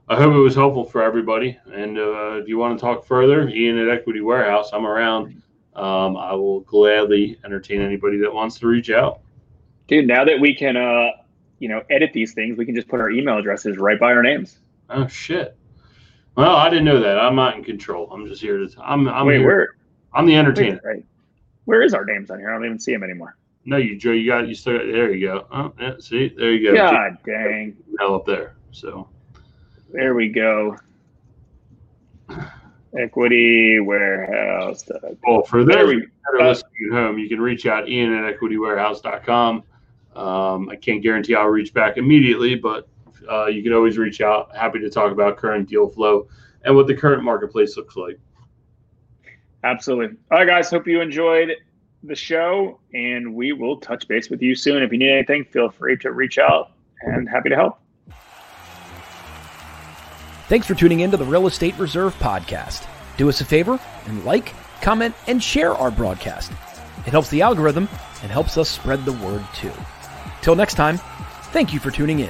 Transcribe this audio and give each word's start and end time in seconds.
I 0.08 0.16
hope 0.16 0.34
it 0.34 0.38
was 0.38 0.56
helpful 0.56 0.84
for 0.84 1.00
everybody. 1.00 1.56
And 1.72 1.96
uh, 1.96 2.40
if 2.42 2.48
you 2.48 2.58
want 2.58 2.76
to 2.76 2.84
talk 2.84 3.06
further, 3.06 3.48
Ian 3.48 3.78
at 3.78 3.88
Equity 3.88 4.20
Warehouse, 4.20 4.70
I'm 4.72 4.84
around. 4.84 5.40
Um, 5.76 6.16
I 6.16 6.34
will 6.34 6.60
gladly 6.60 7.38
entertain 7.44 7.80
anybody 7.80 8.18
that 8.18 8.34
wants 8.34 8.58
to 8.58 8.66
reach 8.66 8.90
out 8.90 9.20
dude, 9.90 10.06
now 10.06 10.24
that 10.24 10.40
we 10.40 10.54
can, 10.54 10.76
uh, 10.76 11.10
you 11.58 11.68
know, 11.68 11.82
edit 11.90 12.12
these 12.14 12.32
things, 12.32 12.56
we 12.56 12.64
can 12.64 12.74
just 12.74 12.88
put 12.88 13.00
our 13.00 13.10
email 13.10 13.36
addresses 13.36 13.76
right 13.76 14.00
by 14.00 14.12
our 14.12 14.22
names. 14.22 14.58
Oh 14.88 15.06
shit. 15.06 15.56
Well, 16.36 16.56
I 16.56 16.70
didn't 16.70 16.86
know 16.86 17.00
that. 17.00 17.18
I'm 17.18 17.34
not 17.34 17.56
in 17.56 17.64
control. 17.64 18.08
I'm 18.10 18.26
just 18.26 18.40
here 18.40 18.56
to. 18.56 18.70
I'm. 18.82 19.06
I'm 19.08 19.26
Wait, 19.26 19.38
here. 19.38 19.46
where? 19.46 19.76
I'm 20.14 20.26
the 20.26 20.36
entertainer. 20.36 20.80
Wait, 20.84 20.90
right. 20.90 21.04
Where 21.66 21.82
is 21.82 21.92
our 21.92 22.04
names 22.04 22.30
on 22.30 22.38
here? 22.38 22.50
I 22.50 22.54
don't 22.54 22.64
even 22.64 22.78
see 22.78 22.92
them 22.92 23.02
anymore. 23.02 23.36
No, 23.66 23.76
you 23.76 23.98
Joe. 23.98 24.12
You 24.12 24.30
got. 24.30 24.48
You 24.48 24.54
still. 24.54 24.78
Got, 24.78 24.86
there 24.86 25.12
you 25.12 25.26
go. 25.26 25.46
Oh, 25.52 25.72
yeah. 25.78 25.94
See, 25.98 26.32
there 26.36 26.52
you 26.52 26.70
go. 26.70 26.76
God 26.76 27.18
dang. 27.26 27.76
Hell 27.98 28.14
up 28.14 28.26
there. 28.26 28.54
So. 28.70 29.08
There 29.92 30.14
we 30.14 30.28
go. 30.28 30.76
Equity 32.96 33.80
Warehouse. 33.80 34.88
Well, 35.26 35.42
for 35.42 35.64
those 35.64 35.88
we, 35.88 36.06
at 36.38 36.62
home, 36.92 37.18
you 37.18 37.28
can 37.28 37.40
reach 37.40 37.66
out 37.66 37.88
Ian 37.88 38.14
at 38.14 38.38
equitywarehouse.com. 38.38 39.64
Um, 40.20 40.68
I 40.68 40.76
can't 40.76 41.02
guarantee 41.02 41.34
I'll 41.34 41.46
reach 41.46 41.72
back 41.72 41.96
immediately, 41.96 42.54
but 42.54 42.86
uh, 43.30 43.46
you 43.46 43.62
can 43.62 43.72
always 43.72 43.96
reach 43.96 44.20
out. 44.20 44.54
Happy 44.54 44.78
to 44.80 44.90
talk 44.90 45.12
about 45.12 45.38
current 45.38 45.66
deal 45.66 45.88
flow 45.88 46.28
and 46.64 46.76
what 46.76 46.86
the 46.86 46.94
current 46.94 47.22
marketplace 47.22 47.76
looks 47.78 47.96
like. 47.96 48.18
Absolutely. 49.64 50.18
All 50.30 50.38
right, 50.38 50.46
guys. 50.46 50.68
Hope 50.68 50.86
you 50.86 51.00
enjoyed 51.00 51.52
the 52.02 52.14
show, 52.14 52.80
and 52.92 53.34
we 53.34 53.52
will 53.52 53.78
touch 53.78 54.06
base 54.08 54.28
with 54.28 54.42
you 54.42 54.54
soon. 54.54 54.82
If 54.82 54.92
you 54.92 54.98
need 54.98 55.10
anything, 55.10 55.44
feel 55.44 55.70
free 55.70 55.96
to 55.98 56.12
reach 56.12 56.38
out, 56.38 56.72
and 57.00 57.28
happy 57.28 57.48
to 57.48 57.56
help. 57.56 57.78
Thanks 60.48 60.66
for 60.66 60.74
tuning 60.74 61.00
in 61.00 61.10
to 61.12 61.16
the 61.16 61.24
Real 61.24 61.46
Estate 61.46 61.78
Reserve 61.78 62.14
podcast. 62.18 62.86
Do 63.16 63.28
us 63.28 63.40
a 63.40 63.44
favor 63.44 63.78
and 64.06 64.24
like, 64.24 64.52
comment, 64.82 65.14
and 65.26 65.42
share 65.42 65.74
our 65.74 65.90
broadcast. 65.90 66.52
It 67.06 67.10
helps 67.10 67.30
the 67.30 67.40
algorithm 67.40 67.88
and 68.22 68.30
helps 68.30 68.58
us 68.58 68.68
spread 68.68 69.04
the 69.04 69.12
word 69.12 69.44
too. 69.54 69.72
Till 70.42 70.54
next 70.54 70.74
time, 70.74 70.98
thank 71.52 71.72
you 71.72 71.80
for 71.80 71.90
tuning 71.90 72.20
in. 72.20 72.28